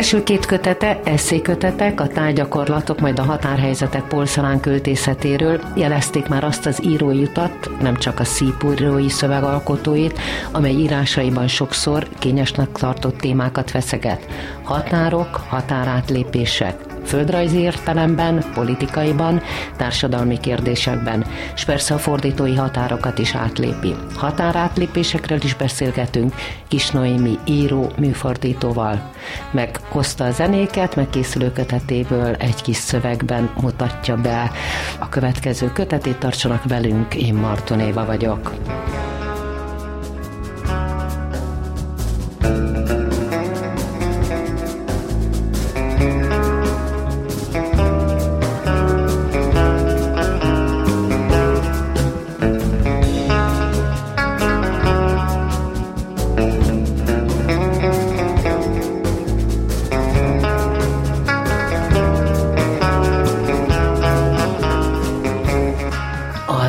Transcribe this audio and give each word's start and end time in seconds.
első 0.00 0.22
két 0.22 0.46
kötete, 0.46 1.00
eszékötetek, 1.04 2.00
a 2.00 2.06
tárgyakorlatok, 2.06 3.00
majd 3.00 3.18
a 3.18 3.22
határhelyzetek 3.22 4.02
porcelán 4.02 4.60
költészetéről 4.60 5.60
jelezték 5.74 6.28
már 6.28 6.44
azt 6.44 6.66
az 6.66 6.84
írói 6.84 7.22
utat, 7.22 7.70
nem 7.80 7.96
csak 7.96 8.20
a 8.20 8.24
szípúrói 8.24 9.08
szövegalkotóit, 9.08 10.18
amely 10.52 10.72
írásaiban 10.72 11.48
sokszor 11.48 12.08
kényesnek 12.18 12.72
tartott 12.72 13.18
témákat 13.18 13.70
feszeget. 13.70 14.26
Határok, 14.62 15.40
határátlépések, 15.48 16.89
földrajzi 17.10 17.58
értelemben, 17.58 18.44
politikaiban, 18.54 19.42
társadalmi 19.76 20.40
kérdésekben, 20.40 21.24
és 21.54 21.64
persze 21.64 21.94
a 21.94 21.98
fordítói 21.98 22.54
határokat 22.54 23.18
is 23.18 23.34
átlépi. 23.34 23.94
Határátlépésekről 24.14 25.38
is 25.42 25.54
beszélgetünk 25.54 26.34
Kis 26.68 26.90
Noémi 26.90 27.38
író 27.44 27.90
műfordítóval. 27.98 29.10
Meghozta 29.50 30.24
a 30.24 30.30
zenéket, 30.30 30.96
meg 30.96 31.10
készülő 31.10 31.52
kötetéből 31.52 32.34
egy 32.34 32.62
kis 32.62 32.76
szövegben 32.76 33.50
mutatja 33.60 34.16
be 34.16 34.50
a 34.98 35.08
következő 35.08 35.72
kötetét, 35.72 36.18
tartsanak 36.18 36.64
velünk, 36.64 37.14
én 37.14 37.34
Marton 37.34 37.92
vagyok. 38.06 38.52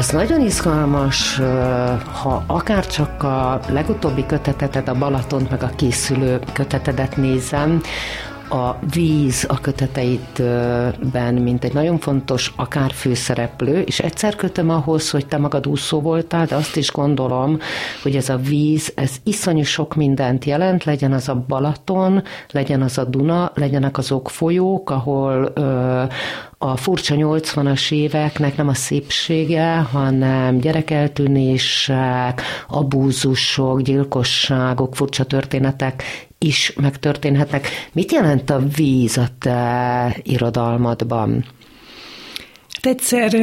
Nagyon 0.10 0.42
izgalmas, 0.42 1.42
ha 2.22 2.44
akár 2.48 2.88
csak 2.88 3.24
a 3.24 3.60
legutóbbi 3.70 4.26
köteteted, 4.26 4.88
a 4.88 4.94
Balatont, 4.94 5.50
meg 5.50 5.64
a 5.64 5.72
készülő 5.76 6.40
kötetedet 6.54 7.18
nézem, 7.18 7.82
a 8.52 8.80
víz 8.94 9.46
a 9.50 9.60
köteteidben, 9.60 11.34
mint 11.34 11.64
egy 11.64 11.74
nagyon 11.74 12.00
fontos 12.00 12.54
akár 12.56 12.92
főszereplő, 12.92 13.82
és 13.82 14.00
egyszer 14.00 14.36
kötöm 14.36 14.70
ahhoz, 14.70 15.10
hogy 15.10 15.26
te 15.26 15.38
magad 15.38 15.68
úszó 15.68 16.02
voltál, 16.02 16.46
de 16.46 16.56
azt 16.56 16.76
is 16.76 16.92
gondolom, 16.92 17.60
hogy 18.04 18.16
ez 18.16 18.30
a 18.30 18.38
víz, 18.38 18.92
ez 18.96 19.16
iszonyú 19.24 19.64
sok 19.64 19.96
mindent 19.96 20.46
jelent, 20.46 20.84
legyen 20.84 21.14
az 21.14 21.30
a 21.30 21.46
Balaton, 21.48 22.24
legyen 22.52 22.82
az 22.82 22.98
a 22.98 23.04
Duna, 23.04 23.52
legyenek 23.56 23.98
azok 23.98 24.30
folyók, 24.30 24.90
ahol 24.90 25.52
ö, 25.54 26.04
a 26.58 26.78
furcsa 26.78 27.16
80-as 27.18 27.92
éveknek 27.92 28.58
nem 28.58 28.68
a 28.68 28.74
szépsége, 28.74 29.76
hanem 29.76 30.58
gyerekeltűnések, 30.58 32.42
abúzusok, 32.68 33.82
gyilkosságok, 33.82 34.96
furcsa 34.96 35.24
történetek 35.24 36.04
is 36.46 36.74
megtörténhetnek. 36.82 37.68
Mit 37.94 38.12
jelent 38.12 38.50
a 38.50 38.64
víz 38.76 39.18
a 39.18 39.28
te 39.40 40.16
irodalmadban? 40.24 41.46
Hát 42.70 42.86
egyszer 42.86 43.36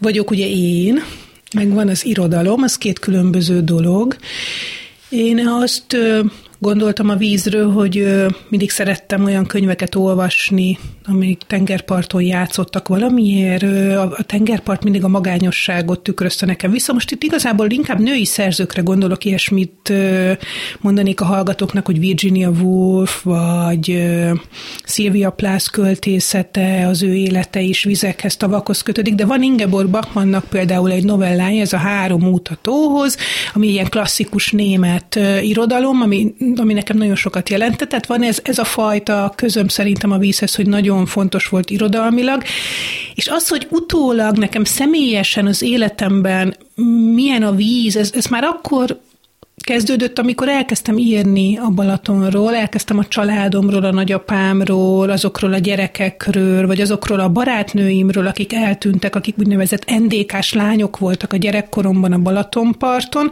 vagyok 0.00 0.30
ugye 0.30 0.46
én, 0.48 1.02
meg 1.54 1.72
van 1.72 1.88
az 1.88 2.04
irodalom, 2.04 2.62
az 2.62 2.78
két 2.78 2.98
különböző 2.98 3.60
dolog. 3.60 4.16
Én 5.08 5.46
azt 5.46 5.96
gondoltam 6.58 7.08
a 7.08 7.16
vízről, 7.16 7.70
hogy 7.70 8.24
mindig 8.48 8.70
szerettem 8.70 9.24
olyan 9.24 9.46
könyveket 9.46 9.94
olvasni, 9.94 10.78
amik 11.06 11.42
tengerparton 11.46 12.22
játszottak 12.22 12.88
valamiért. 12.88 13.62
A 14.18 14.22
tengerpart 14.26 14.82
mindig 14.82 15.04
a 15.04 15.08
magányosságot 15.08 16.00
tükrözte 16.00 16.46
nekem 16.46 16.70
vissza. 16.70 16.92
Most 16.92 17.10
itt 17.10 17.22
igazából 17.22 17.70
inkább 17.70 18.00
női 18.00 18.24
szerzőkre 18.24 18.82
gondolok, 18.82 19.24
ilyesmit 19.24 19.92
mondanék 20.80 21.20
a 21.20 21.24
hallgatóknak, 21.24 21.86
hogy 21.86 21.98
Virginia 21.98 22.50
Woolf, 22.50 23.22
vagy 23.22 24.04
Sylvia 24.84 25.30
Plath 25.30 25.70
költészete, 25.70 26.86
az 26.86 27.02
ő 27.02 27.14
élete 27.14 27.60
is 27.60 27.84
vizekhez, 27.84 28.36
tavakhoz 28.36 28.82
kötődik, 28.82 29.14
de 29.14 29.24
van 29.24 29.42
Ingeborg 29.42 29.90
Bachmannnak 29.90 30.44
például 30.44 30.90
egy 30.90 31.04
novellája, 31.04 31.60
ez 31.60 31.72
a 31.72 31.76
Három 31.76 32.24
út 32.24 32.48
a 32.48 32.58
tóhoz, 32.62 33.16
ami 33.54 33.66
ilyen 33.66 33.88
klasszikus 33.88 34.50
német 34.50 35.18
irodalom, 35.42 36.00
ami 36.02 36.34
ami 36.56 36.72
nekem 36.72 36.96
nagyon 36.96 37.14
sokat 37.14 37.48
jelentett. 37.48 37.88
Tehát 37.88 38.06
van 38.06 38.22
ez, 38.22 38.38
ez 38.42 38.58
a 38.58 38.64
fajta 38.64 39.32
közöm 39.36 39.68
szerintem 39.68 40.10
a 40.10 40.18
vízhez, 40.18 40.54
hogy 40.54 40.66
nagyon 40.66 40.95
fontos 41.04 41.48
volt 41.48 41.70
irodalmilag, 41.70 42.42
és 43.14 43.28
az, 43.28 43.48
hogy 43.48 43.66
utólag 43.70 44.36
nekem 44.36 44.64
személyesen 44.64 45.46
az 45.46 45.62
életemben 45.62 46.56
milyen 47.14 47.42
a 47.42 47.54
víz, 47.54 47.96
ez, 47.96 48.10
ez 48.14 48.26
már 48.26 48.44
akkor 48.44 49.00
kezdődött, 49.66 50.18
amikor 50.18 50.48
elkezdtem 50.48 50.98
írni 50.98 51.58
a 51.58 51.70
Balatonról, 51.70 52.54
elkezdtem 52.54 52.98
a 52.98 53.04
családomról, 53.04 53.84
a 53.84 53.92
nagyapámról, 53.92 55.10
azokról 55.10 55.52
a 55.52 55.58
gyerekekről, 55.58 56.66
vagy 56.66 56.80
azokról 56.80 57.20
a 57.20 57.28
barátnőimről, 57.28 58.26
akik 58.26 58.52
eltűntek, 58.52 59.16
akik 59.16 59.34
úgynevezett 59.38 59.90
NDK-s 59.90 60.52
lányok 60.52 60.98
voltak 60.98 61.32
a 61.32 61.36
gyerekkoromban 61.36 62.12
a 62.12 62.18
Balatonparton. 62.18 63.30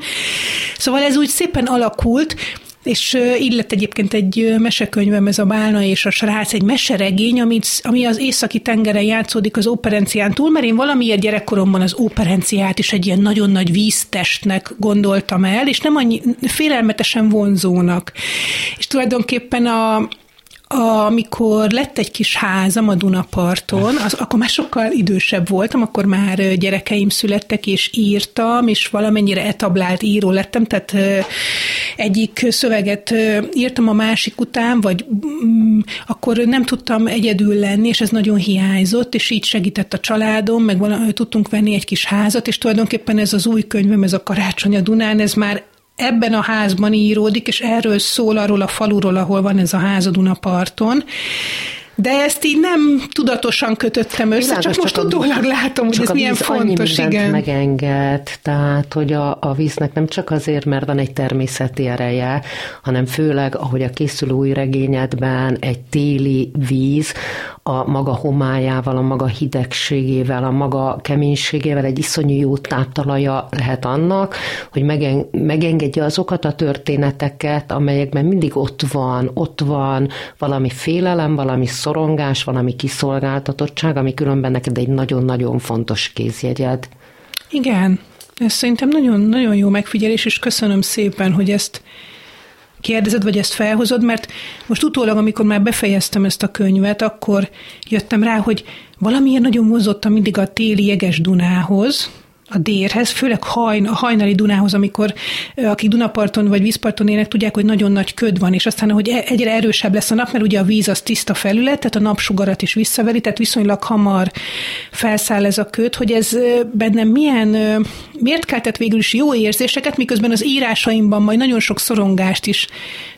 Szóval 0.79 1.03
ez 1.03 1.17
úgy 1.17 1.29
szépen 1.29 1.65
alakult, 1.65 2.35
és 2.85 3.19
lett 3.49 3.73
egyébként 3.73 4.15
egy 4.15 4.55
mesekönyvem, 4.59 5.27
ez 5.27 5.39
a 5.39 5.45
Bálna 5.45 5.83
és 5.83 6.07
a 6.07 6.11
srác, 6.11 6.53
egy 6.53 6.63
meseregény, 6.63 7.41
amit, 7.41 7.67
ami 7.83 8.05
az 8.05 8.19
északi 8.19 8.59
tengeren 8.59 9.03
játszódik 9.03 9.57
az 9.57 9.67
operencián 9.67 10.33
túl, 10.33 10.51
mert 10.51 10.65
én 10.65 10.77
valamiért 10.77 11.21
gyerekkoromban 11.21 11.81
az 11.81 11.95
operenciát 11.95 12.79
is 12.79 12.93
egy 12.93 13.07
ilyen 13.07 13.21
nagyon 13.21 13.51
nagy 13.51 13.73
víztestnek 13.73 14.75
gondoltam 14.79 15.45
el, 15.45 15.69
és 15.69 15.81
nem 15.81 15.97
annyi 15.97 16.21
félelmetesen 16.43 17.29
vonzónak. 17.29 18.13
És 18.79 18.87
tulajdonképpen 18.87 19.67
a, 19.67 20.09
amikor 20.75 21.71
lett 21.71 21.99
egy 21.99 22.11
kis 22.11 22.37
házam 22.37 22.89
a 22.89 22.95
Dunaparton, 22.95 23.97
az, 23.97 24.13
akkor 24.13 24.39
már 24.39 24.49
sokkal 24.49 24.93
idősebb 24.93 25.49
voltam, 25.49 25.83
akkor 25.83 26.05
már 26.05 26.55
gyerekeim 26.55 27.09
születtek, 27.09 27.67
és 27.67 27.91
írtam, 27.93 28.69
és 28.69 28.87
valamennyire 28.87 29.45
etablált 29.45 30.03
író 30.03 30.31
lettem, 30.31 30.65
tehát 30.65 30.95
egyik 31.97 32.47
szöveget 32.49 33.15
írtam 33.53 33.89
a 33.89 33.93
másik 33.93 34.41
után, 34.41 34.81
vagy 34.81 35.05
mm, 35.45 35.79
akkor 36.07 36.37
nem 36.37 36.65
tudtam 36.65 37.07
egyedül 37.07 37.55
lenni, 37.55 37.89
és 37.89 38.01
ez 38.01 38.11
nagyon 38.11 38.37
hiányzott, 38.37 39.15
és 39.15 39.31
így 39.31 39.45
segített 39.45 39.93
a 39.93 39.99
családom, 39.99 40.63
meg 40.63 40.79
valami, 40.79 41.13
tudtunk 41.13 41.51
venni 41.51 41.75
egy 41.75 41.85
kis 41.85 42.05
házat, 42.05 42.47
és 42.47 42.59
tulajdonképpen 42.59 43.19
ez 43.19 43.33
az 43.33 43.47
új 43.47 43.67
könyvem, 43.67 44.03
ez 44.03 44.13
a 44.13 44.23
Karácsony 44.23 44.77
a 44.77 44.81
Dunán, 44.81 45.21
ez 45.21 45.35
már 45.35 45.63
ebben 45.97 46.33
a 46.33 46.41
házban 46.41 46.93
íródik, 46.93 47.49
és 47.49 47.61
erről 47.61 47.99
szól 47.99 48.37
arról 48.37 48.61
a 48.61 48.67
faluról, 48.67 49.17
ahol 49.17 49.43
van 49.43 49.59
ez 49.59 49.73
a 49.73 49.79
ház 49.79 50.07
a 50.07 50.11
Dunaparton. 50.11 51.05
De 51.97 52.11
ezt 52.11 52.45
így 52.45 52.61
nem 52.61 53.03
tudatosan 53.13 53.77
kötöttem 53.77 54.31
össze, 54.31 54.47
Világos, 54.47 54.65
csak 54.65 54.83
most 54.83 54.99
utólag 54.99 55.43
látom, 55.43 55.87
hogy 55.87 55.99
ez 56.03 56.11
milyen 56.11 56.35
fontos, 56.35 56.99
igen. 56.99 57.31
megenged, 57.31 58.31
tehát, 58.43 58.93
hogy 58.93 59.13
a, 59.13 59.39
a 59.41 59.55
víznek 59.57 59.95
nem 59.95 60.07
csak 60.07 60.31
azért, 60.31 60.65
mert 60.65 60.87
van 60.87 60.99
egy 60.99 61.13
természeti 61.13 61.87
ereje, 61.87 62.43
hanem 62.83 63.07
főleg, 63.07 63.57
ahogy 63.57 63.83
a 63.83 63.91
készülő 63.91 64.33
új 64.33 64.53
regényedben 64.53 65.57
egy 65.61 65.81
téli 65.81 66.51
víz, 66.69 67.13
a 67.67 67.91
maga 67.91 68.15
homályával, 68.15 68.97
a 68.97 69.01
maga 69.01 69.27
hidegségével, 69.27 70.45
a 70.45 70.51
maga 70.51 70.99
keménységével 71.03 71.85
egy 71.85 71.99
iszonyú 71.99 72.41
jó 72.41 72.57
táptalaja 72.57 73.49
lehet 73.51 73.85
annak, 73.85 74.37
hogy 74.73 74.83
megengedje 75.31 76.05
azokat 76.05 76.45
a 76.45 76.55
történeteket, 76.55 77.73
amelyekben 77.73 78.25
mindig 78.25 78.57
ott 78.57 78.83
van, 78.93 79.31
ott 79.35 79.61
van 79.61 80.09
valami 80.39 80.71
félelem, 80.71 81.35
valami 81.35 81.67
szorongás, 81.67 82.45
valami 82.45 82.77
kiszolgáltatottság, 82.77 83.97
ami 83.97 84.15
különben 84.15 84.51
neked 84.51 84.79
egy 84.79 84.89
nagyon-nagyon 84.89 85.59
fontos 85.59 86.09
kézjegyed. 86.09 86.89
Igen, 87.51 88.01
ez 88.37 88.53
szerintem 88.53 88.89
nagyon, 88.89 89.21
nagyon 89.21 89.55
jó 89.55 89.69
megfigyelés, 89.69 90.25
és 90.25 90.39
köszönöm 90.39 90.81
szépen, 90.81 91.33
hogy 91.33 91.51
ezt 91.51 91.83
kérdezed, 92.85 93.23
vagy 93.23 93.39
ezt 93.39 93.53
felhozod, 93.53 94.03
mert 94.05 94.33
most 94.67 94.85
utólag, 94.85 95.17
amikor 95.17 95.45
már 95.45 95.63
befejeztem 95.63 96.25
ezt 96.25 96.43
a 96.43 96.51
könyvet, 96.51 97.03
akkor 97.03 97.51
jöttem 97.89 98.23
rá, 98.23 98.37
hogy 98.37 98.65
valamiért 98.99 99.43
nagyon 99.43 99.65
mozottam 99.65 100.13
mindig 100.13 100.39
a 100.39 100.53
téli 100.53 100.87
jeges 100.87 101.21
Dunához, 101.21 102.11
a 102.55 102.59
dérhez, 102.59 103.11
főleg 103.11 103.43
hajn, 103.43 103.87
a 103.87 103.95
hajnali 103.95 104.35
Dunához, 104.35 104.75
amikor 104.75 105.15
akik 105.57 105.91
Dunaparton 105.91 106.49
vagy 106.49 106.63
vízparton 106.63 107.09
élnek, 107.09 107.29
tudják, 107.29 107.55
hogy 107.55 107.65
nagyon 107.65 107.93
nagy 107.93 108.15
köd 108.15 108.39
van, 108.39 108.53
és 108.53 108.67
aztán, 108.67 108.91
hogy 108.91 109.09
e, 109.09 109.25
egyre 109.27 109.53
erősebb 109.53 109.95
lesz 109.95 110.11
a 110.11 110.15
nap, 110.15 110.33
mert 110.33 110.45
ugye 110.45 110.59
a 110.59 110.65
víz 110.65 110.89
az 110.89 111.01
tiszta 111.01 111.35
felület, 111.35 111.79
tehát 111.79 111.95
a 111.97 112.01
napsugarat 112.01 112.63
is 112.63 112.75
visszaveri, 112.75 113.21
tehát 113.21 113.39
viszonylag 113.39 113.83
hamar 113.83 114.31
felszáll 114.91 115.45
ez 115.45 115.59
a 115.59 115.65
köd, 115.65 115.95
hogy 115.95 116.13
ez 116.13 116.37
bennem 116.73 117.09
milyen, 117.09 117.49
miért 118.19 118.45
keltett 118.45 118.77
végül 118.77 118.99
is 118.99 119.15
jó 119.15 119.35
érzéseket, 119.35 119.97
miközben 119.97 120.31
az 120.31 120.47
írásaimban 120.47 121.23
majd 121.23 121.39
nagyon 121.39 121.61
sok 121.61 121.79
szorongást 121.79 122.47
is 122.47 122.69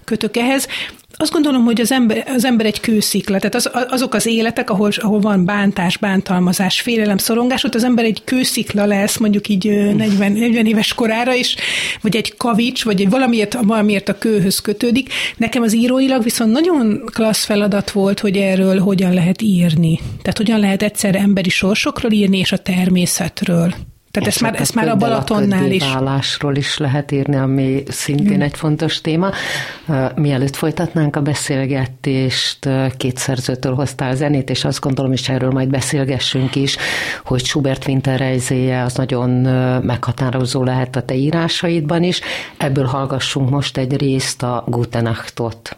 kötök 0.05 0.37
ehhez. 0.37 0.69
Azt 1.19 1.33
gondolom, 1.33 1.65
hogy 1.65 1.81
az 1.81 1.93
ember, 1.93 2.25
az 2.35 2.45
ember 2.45 2.67
egy 2.67 2.81
kőszikla, 2.81 3.39
tehát 3.39 3.55
az, 3.55 3.71
azok 3.91 4.15
az 4.15 4.27
életek, 4.27 4.71
ahol, 4.71 4.91
ahol 4.97 5.21
van 5.21 5.45
bántás, 5.45 5.97
bántalmazás, 5.97 6.81
félelem, 6.81 7.17
szorongás, 7.17 7.65
ott 7.65 7.75
az 7.75 7.85
ember 7.85 8.05
egy 8.05 8.25
kőszikla 8.25 8.85
lesz, 8.85 9.17
mondjuk 9.17 9.49
így 9.49 9.65
40, 9.67 10.33
40 10.33 10.67
éves 10.67 10.95
korára 10.95 11.35
is, 11.35 11.57
vagy 12.01 12.17
egy 12.17 12.37
kavics, 12.37 12.85
vagy 12.85 13.01
egy 13.01 13.11
valamiért, 13.11 13.59
valamiért 13.63 14.09
a 14.09 14.19
kőhöz 14.19 14.59
kötődik. 14.59 15.13
Nekem 15.37 15.63
az 15.63 15.75
íróilag 15.75 16.23
viszont 16.23 16.53
nagyon 16.53 17.03
klassz 17.05 17.45
feladat 17.45 17.91
volt, 17.91 18.21
hogy 18.21 18.37
erről 18.37 18.79
hogyan 18.79 19.15
lehet 19.15 19.43
írni. 19.43 19.99
Tehát 20.23 20.37
hogyan 20.37 20.61
lehet 20.61 20.83
egyszer 20.83 21.15
emberi 21.15 21.51
sorsokról 21.51 22.13
írni, 22.13 22.39
és 22.39 22.53
a 22.53 22.59
természetről. 22.59 23.75
Tehát 24.17 24.29
ezt 24.29 24.41
már, 24.41 24.61
ezt 24.61 24.75
már 24.75 24.89
a 24.89 24.97
Balatonnál 24.97 25.71
is. 25.71 25.93
Válásról 25.93 26.57
is 26.57 26.79
lehet 26.79 27.13
írni, 27.13 27.37
ami 27.37 27.83
szintén 27.89 28.37
mm. 28.37 28.41
egy 28.41 28.57
fontos 28.57 29.01
téma. 29.01 29.31
Mielőtt 30.15 30.57
folytatnánk 30.57 31.17
a 31.17 31.21
beszélgetést, 31.21 32.69
két 32.97 33.17
szerzőtől 33.17 33.75
hoztál 33.75 34.15
zenét, 34.15 34.51
és 34.51 34.65
azt 34.65 34.81
gondolom, 34.81 35.13
és 35.13 35.29
erről 35.29 35.51
majd 35.51 35.69
beszélgessünk 35.69 36.55
is, 36.55 36.77
hogy 37.25 37.45
Schubert 37.45 37.87
Winterreizéje 37.87 38.83
az 38.83 38.95
nagyon 38.95 39.31
meghatározó 39.83 40.65
lehet 40.65 40.97
a 40.97 41.03
te 41.03 41.15
írásaidban 41.15 42.03
is. 42.03 42.21
Ebből 42.57 42.85
hallgassunk 42.85 43.51
most 43.51 43.77
egy 43.77 43.97
részt 43.97 44.43
a 44.43 44.65
Gutenachtot. 44.67 45.77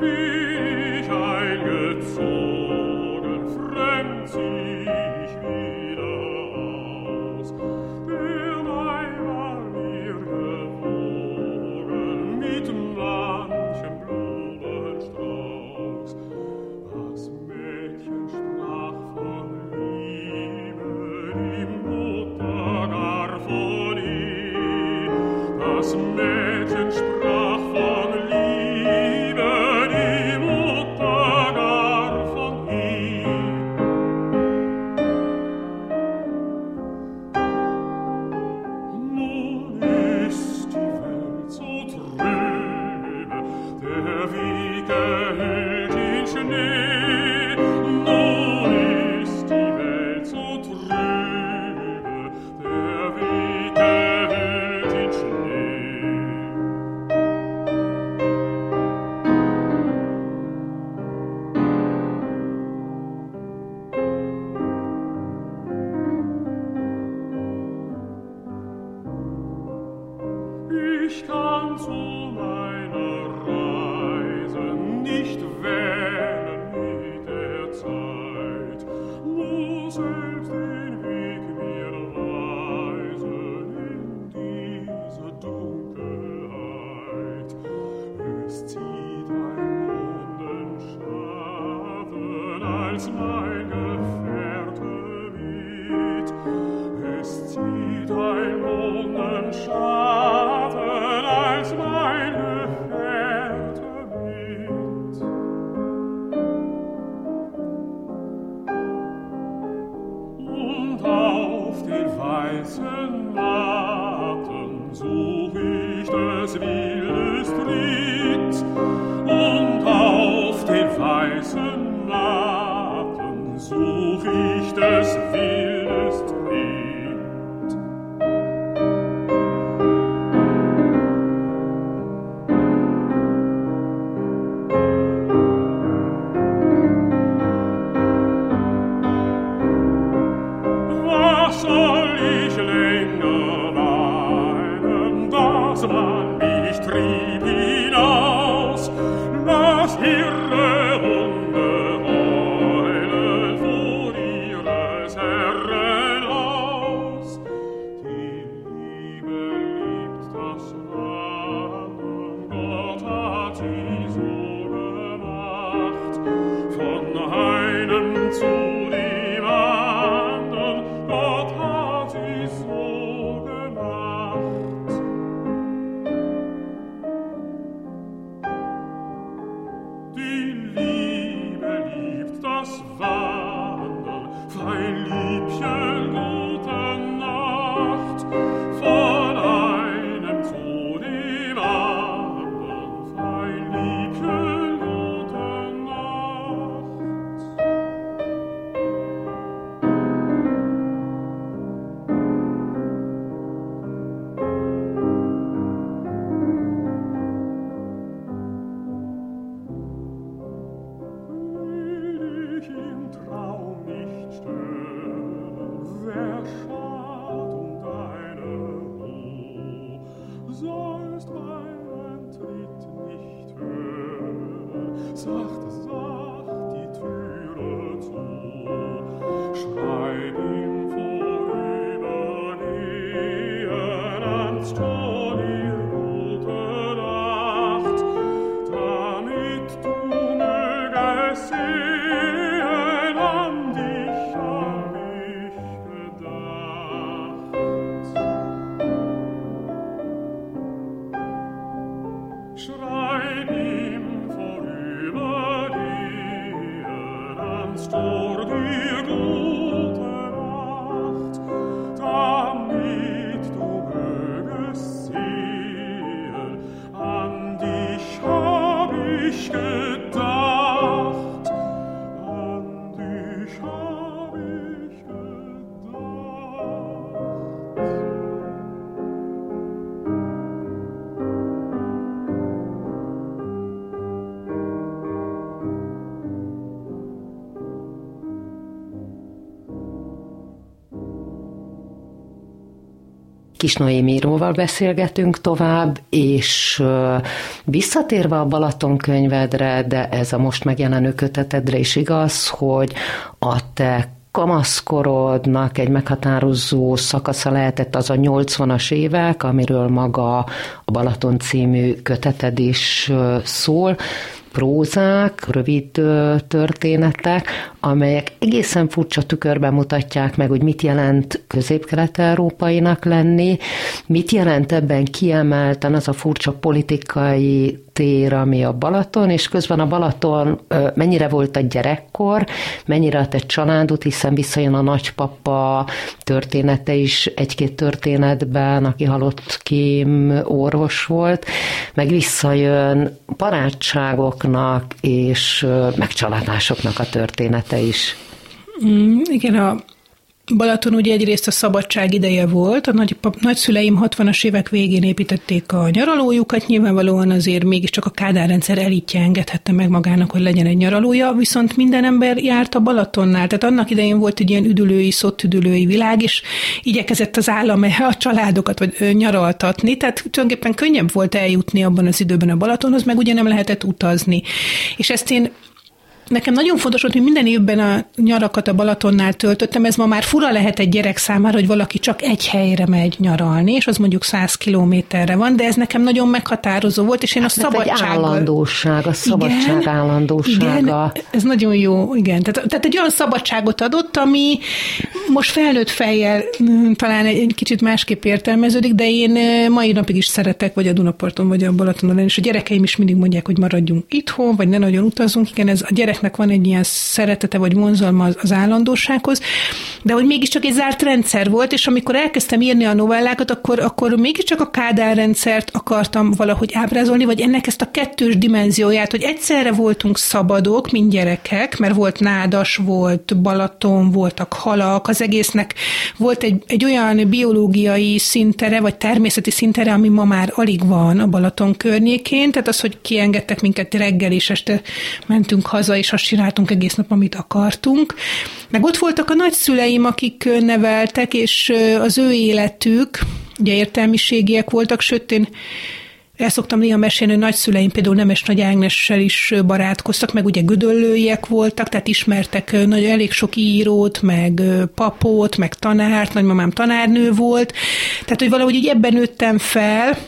be. 0.00 0.45
sieht 97.56 98.10
ein 98.10 98.60
Mondenschein. 98.60 100.25
Kis 293.66 293.76
Noémiróval 293.76 294.52
beszélgetünk 294.52 295.40
tovább, 295.40 295.98
és 296.08 296.82
visszatérve 297.64 298.38
a 298.38 298.46
Balaton 298.46 298.96
könyvedre, 298.96 299.84
de 299.88 300.08
ez 300.08 300.32
a 300.32 300.38
most 300.38 300.64
megjelenő 300.64 301.14
kötetedre 301.14 301.78
is 301.78 301.96
igaz, 301.96 302.48
hogy 302.48 302.92
a 303.38 303.72
te 303.74 304.08
kamaszkorodnak 304.30 305.78
egy 305.78 305.88
meghatározó 305.88 306.96
szakasza 306.96 307.50
lehetett 307.50 307.94
az 307.94 308.10
a 308.10 308.14
80-as 308.14 308.92
évek, 308.92 309.42
amiről 309.42 309.88
maga 309.88 310.38
a 310.84 310.90
Balaton 310.92 311.38
című 311.38 311.94
köteted 312.02 312.58
is 312.58 313.12
szól 313.44 313.96
prózák, 314.56 315.46
rövid 315.48 315.90
történetek, 316.48 317.46
amelyek 317.80 318.32
egészen 318.38 318.88
furcsa 318.88 319.22
tükörben 319.22 319.72
mutatják 319.74 320.36
meg, 320.36 320.48
hogy 320.48 320.62
mit 320.62 320.82
jelent 320.82 321.42
közép-kelet-európainak 321.46 323.04
lenni, 323.04 323.58
mit 324.06 324.30
jelent 324.30 324.72
ebben 324.72 325.04
kiemelten 325.04 325.94
az 325.94 326.08
a 326.08 326.12
furcsa 326.12 326.52
politikai 326.52 327.84
tér, 327.96 328.32
ami 328.32 328.64
a 328.64 328.72
Balaton, 328.72 329.30
és 329.30 329.48
közben 329.48 329.80
a 329.80 329.86
Balaton 329.86 330.60
mennyire 330.94 331.28
volt 331.28 331.56
a 331.56 331.60
gyerekkor, 331.60 332.46
mennyire 332.86 333.18
a 333.18 333.28
te 333.28 333.38
családod, 333.38 334.02
hiszen 334.02 334.34
visszajön 334.34 334.74
a 334.74 334.80
nagypapa 334.80 335.86
története 336.18 336.94
is 336.94 337.26
egy-két 337.26 337.76
történetben, 337.76 338.84
aki 338.84 339.04
halott 339.04 339.60
kém 339.62 340.40
orvos 340.44 341.04
volt, 341.04 341.46
meg 341.94 342.08
visszajön 342.08 343.18
barátságoknak 343.36 344.94
és 345.00 345.66
megcsaládásoknak 345.96 346.98
a 346.98 347.08
története 347.10 347.78
is. 347.78 348.16
Mm, 348.84 349.20
igen, 349.24 349.54
a 349.54 349.76
Balaton 350.54 350.94
ugye 350.94 351.12
egyrészt 351.12 351.46
a 351.46 351.50
szabadság 351.50 352.14
ideje 352.14 352.46
volt, 352.46 352.86
a 352.86 352.92
nagy, 352.92 353.16
nagyszüleim 353.40 354.00
60-as 354.02 354.44
évek 354.44 354.68
végén 354.68 355.02
építették 355.02 355.72
a 355.72 355.88
nyaralójukat, 355.90 356.66
nyilvánvalóan 356.66 357.30
azért 357.30 357.64
mégiscsak 357.64 358.04
a 358.04 358.10
Kádár 358.10 358.48
rendszer 358.48 358.78
elitje 358.78 359.20
engedhette 359.20 359.72
meg 359.72 359.88
magának, 359.88 360.30
hogy 360.30 360.40
legyen 360.40 360.66
egy 360.66 360.76
nyaralója, 360.76 361.32
viszont 361.32 361.76
minden 361.76 362.04
ember 362.04 362.36
járt 362.36 362.74
a 362.74 362.80
Balatonnál, 362.80 363.46
tehát 363.46 363.64
annak 363.64 363.90
idején 363.90 364.18
volt 364.18 364.40
egy 364.40 364.50
ilyen 364.50 364.64
üdülői, 364.64 365.10
szottüdülői 365.10 365.86
világ, 365.86 366.22
és 366.22 366.42
igyekezett 366.82 367.36
az 367.36 367.48
állam 367.48 367.82
a 367.82 368.16
családokat 368.16 368.78
vagy 368.78 369.16
nyaraltatni, 369.16 369.96
tehát 369.96 370.24
tulajdonképpen 370.30 370.74
könnyebb 370.74 371.12
volt 371.12 371.34
eljutni 371.34 371.84
abban 371.84 372.06
az 372.06 372.20
időben 372.20 372.50
a 372.50 372.56
Balatonhoz, 372.56 373.02
meg 373.02 373.16
ugye 373.16 373.32
nem 373.32 373.48
lehetett 373.48 373.84
utazni. 373.84 374.42
És 374.96 375.10
ezt 375.10 375.30
én 375.30 375.50
Nekem 376.28 376.54
nagyon 376.54 376.76
fontos 376.76 377.02
volt, 377.02 377.14
hogy 377.14 377.22
minden 377.22 377.46
évben 377.46 377.78
a 377.78 378.04
nyarakat 378.16 378.68
a 378.68 378.74
Balatonnál 378.74 379.32
töltöttem. 379.32 379.84
Ez 379.84 379.96
ma 379.96 380.06
már 380.06 380.22
fura 380.22 380.50
lehet 380.50 380.78
egy 380.78 380.88
gyerek 380.88 381.16
számára, 381.16 381.54
hogy 381.54 381.66
valaki 381.66 381.98
csak 381.98 382.22
egy 382.22 382.48
helyre 382.48 382.86
megy 382.86 383.14
nyaralni, 383.18 383.72
és 383.72 383.86
az 383.86 383.96
mondjuk 383.96 384.24
100 384.24 384.54
kilométerre 384.54 385.36
van, 385.36 385.56
de 385.56 385.64
ez 385.64 385.74
nekem 385.74 386.02
nagyon 386.02 386.28
meghatározó 386.28 387.04
volt, 387.04 387.22
és 387.22 387.34
én 387.34 387.42
hát 387.42 387.50
a 387.56 387.60
szabadság. 387.60 388.08
állandóság, 388.08 389.06
a 389.06 389.12
szabadság 389.12 389.80
igen, 389.80 389.88
állandósága. 389.88 390.78
Igen, 390.78 391.12
ez 391.30 391.42
nagyon 391.42 391.74
jó, 391.74 392.14
igen. 392.14 392.42
Tehát, 392.42 392.68
tehát 392.68 392.84
egy 392.84 392.98
olyan 392.98 393.10
szabadságot 393.10 393.80
adott, 393.80 394.16
ami 394.16 394.58
most 395.32 395.50
felnőtt 395.50 395.90
fejjel 395.90 396.42
mm, 396.62 396.92
talán 396.92 397.26
egy, 397.26 397.38
egy 397.38 397.54
kicsit 397.54 397.80
másképp 397.80 398.24
értelmeződik, 398.24 398.94
de 398.94 399.10
én 399.10 399.70
mai 399.70 399.92
napig 399.92 400.16
is 400.16 400.26
szeretek, 400.26 400.74
vagy 400.74 400.88
a 400.88 400.92
Dunaparton, 400.92 401.48
vagy 401.48 401.64
a 401.64 401.72
Balatonon, 401.72 402.18
és 402.18 402.38
a 402.38 402.40
gyerekeim 402.40 402.82
is 402.82 402.96
mindig 402.96 403.16
mondják, 403.16 403.46
hogy 403.46 403.58
maradjunk 403.58 404.04
itthon, 404.08 404.56
vagy 404.56 404.68
ne 404.68 404.78
nagyon 404.78 405.04
utazunk. 405.04 405.50
Igen, 405.50 405.68
ez 405.68 405.82
a 405.82 405.92
gyerek 405.94 406.16
embereknek 406.16 406.36
van 406.36 406.50
egy 406.50 406.66
ilyen 406.66 406.82
szeretete 406.84 407.58
vagy 407.58 407.74
vonzalma 407.74 408.24
az, 408.24 408.36
az 408.42 408.52
állandósághoz, 408.52 409.40
de 410.02 410.12
hogy 410.12 410.26
mégiscsak 410.26 410.64
egy 410.64 410.72
zárt 410.72 411.02
rendszer 411.02 411.50
volt, 411.50 411.72
és 411.72 411.86
amikor 411.86 412.14
elkezdtem 412.14 412.60
írni 412.60 412.84
a 412.84 412.94
novellákat, 412.94 413.50
akkor, 413.50 413.78
akkor 413.78 414.14
mégiscsak 414.14 414.60
a 414.60 414.70
Kádár 414.70 415.16
rendszert 415.16 415.70
akartam 415.72 416.30
valahogy 416.30 416.70
ábrázolni, 416.72 417.24
vagy 417.24 417.40
ennek 417.40 417.66
ezt 417.66 417.80
a 417.80 417.90
kettős 417.90 418.38
dimenzióját, 418.38 419.10
hogy 419.10 419.22
egyszerre 419.22 419.72
voltunk 419.72 420.18
szabadok, 420.18 420.90
mint 420.90 421.10
gyerekek, 421.10 421.78
mert 421.78 421.94
volt 421.94 422.20
nádas, 422.20 422.76
volt 422.76 423.36
Balaton, 423.40 424.10
voltak 424.10 424.52
halak, 424.52 425.08
az 425.08 425.15
egésznek 425.20 425.74
volt 426.16 426.42
egy, 426.42 426.62
egy 426.66 426.84
olyan 426.84 427.28
biológiai 427.28 428.18
szintere, 428.18 428.80
vagy 428.80 428.96
természeti 428.96 429.50
szintere, 429.50 429.92
ami 429.92 430.08
ma 430.08 430.24
már 430.24 430.52
alig 430.54 430.86
van 430.86 431.20
a 431.20 431.26
Balaton 431.26 431.76
környékén, 431.76 432.50
tehát 432.50 432.68
az, 432.68 432.80
hogy 432.80 432.98
kiengedtek 433.02 433.60
minket 433.60 433.94
reggel 433.94 434.32
és 434.32 434.50
este 434.50 434.80
mentünk 435.26 435.66
haza, 435.66 435.96
és 435.96 436.12
azt 436.12 436.24
csináltunk 436.24 436.70
egész 436.70 436.94
nap, 436.94 437.10
amit 437.10 437.34
akartunk. 437.34 438.14
Meg 438.70 438.84
ott 438.84 438.96
voltak 438.96 439.30
a 439.30 439.34
nagyszüleim, 439.34 440.04
akik 440.04 440.48
neveltek, 440.60 441.34
és 441.34 441.72
az 442.00 442.18
ő 442.18 442.32
életük, 442.32 443.18
ugye 443.58 443.74
értelmiségiek 443.74 444.70
voltak, 444.70 445.00
sőt 445.00 445.32
én 445.32 445.48
el 446.36 446.48
szoktam 446.48 446.78
néha 446.78 446.96
mesélni, 446.96 447.32
hogy 447.32 447.42
nagyszüleim 447.42 447.90
például 447.90 448.14
Nemes 448.14 448.42
Nagy 448.42 448.60
Ágnessel 448.60 449.20
is 449.20 449.54
barátkoztak, 449.66 450.32
meg 450.32 450.44
ugye 450.44 450.60
gödöllőiek 450.60 451.46
voltak, 451.46 451.88
tehát 451.88 452.08
ismertek 452.08 452.86
nagy, 452.86 453.04
elég 453.04 453.32
sok 453.32 453.56
írót, 453.56 454.22
meg 454.22 454.62
papot, 454.94 455.56
meg 455.56 455.74
tanárt, 455.74 456.34
nagymamám 456.34 456.70
tanárnő 456.70 457.32
volt, 457.32 457.72
tehát 458.24 458.40
hogy 458.40 458.50
valahogy 458.50 458.74
így 458.74 458.86
ebben 458.86 459.12
nőttem 459.12 459.58
fel, 459.58 460.18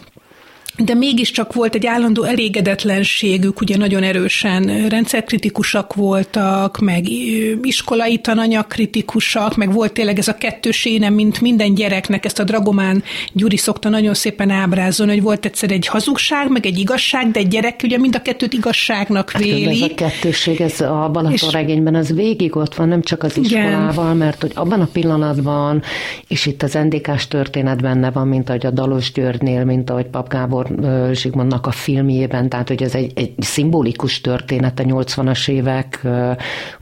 de 0.85 0.95
mégiscsak 0.95 1.53
volt 1.53 1.75
egy 1.75 1.87
állandó 1.87 2.23
elégedetlenségük, 2.23 3.61
ugye 3.61 3.77
nagyon 3.77 4.03
erősen 4.03 4.89
rendszerkritikusak 4.89 5.95
voltak, 5.95 6.79
meg 6.79 7.09
iskolai 7.63 8.19
tananyagkritikusak, 8.19 9.57
meg 9.57 9.73
volt 9.73 9.93
tényleg 9.93 10.19
ez 10.19 10.29
a 10.29 10.35
kettős 10.35 10.85
énem, 10.85 11.15
mint 11.15 11.41
minden 11.41 11.75
gyereknek, 11.75 12.25
ezt 12.25 12.39
a 12.39 12.45
Dragomán 12.45 13.03
Gyuri 13.33 13.57
szokta 13.57 13.89
nagyon 13.89 14.15
szépen 14.15 14.51
ábrázolni, 14.51 15.13
hogy 15.13 15.23
volt 15.23 15.45
egyszer 15.45 15.71
egy 15.71 15.87
hazugság, 15.87 16.51
meg 16.51 16.67
egy 16.67 16.79
igazság, 16.79 17.31
de 17.31 17.39
egy 17.39 17.49
gyerek 17.49 17.81
ugye 17.83 17.99
mind 17.99 18.15
a 18.15 18.23
kettőt 18.23 18.53
igazságnak 18.53 19.31
hát, 19.31 19.43
véli. 19.43 19.65
Hát, 19.65 19.75
ez 19.75 19.91
a 19.91 19.95
kettőség, 19.95 20.61
ez 20.61 20.81
a 20.81 21.09
Balaton 21.13 21.51
regényben 21.51 21.95
az 21.95 22.13
végig 22.13 22.57
ott 22.57 22.75
van, 22.75 22.89
nem 22.89 23.03
csak 23.03 23.23
az 23.23 23.37
iskolával, 23.37 24.05
igen. 24.05 24.17
mert 24.17 24.41
hogy 24.41 24.53
abban 24.55 24.81
a 24.81 24.89
pillanatban, 24.93 25.83
és 26.29 26.47
itt 26.47 26.63
az 26.63 26.73
NDK-s 26.73 27.29
történet 27.29 27.83
benne 27.83 28.11
van, 28.11 28.29
mint 28.29 28.49
ahogy 28.49 28.67
a 28.67 28.71
Dalos 28.71 29.13
Györgynél, 29.13 29.65
mint 29.65 29.91
ahogy 29.91 30.07
Pap 30.07 30.29
Gábor 30.29 30.68
Zsigmondnak 31.13 31.67
a 31.67 31.71
filmjében, 31.71 32.49
tehát 32.49 32.69
hogy 32.69 32.83
ez 32.83 32.95
egy, 32.95 33.13
egy 33.15 33.33
szimbolikus 33.39 34.21
történet 34.21 34.81
a 34.81 34.83
80-as 34.83 35.49
évek 35.49 36.07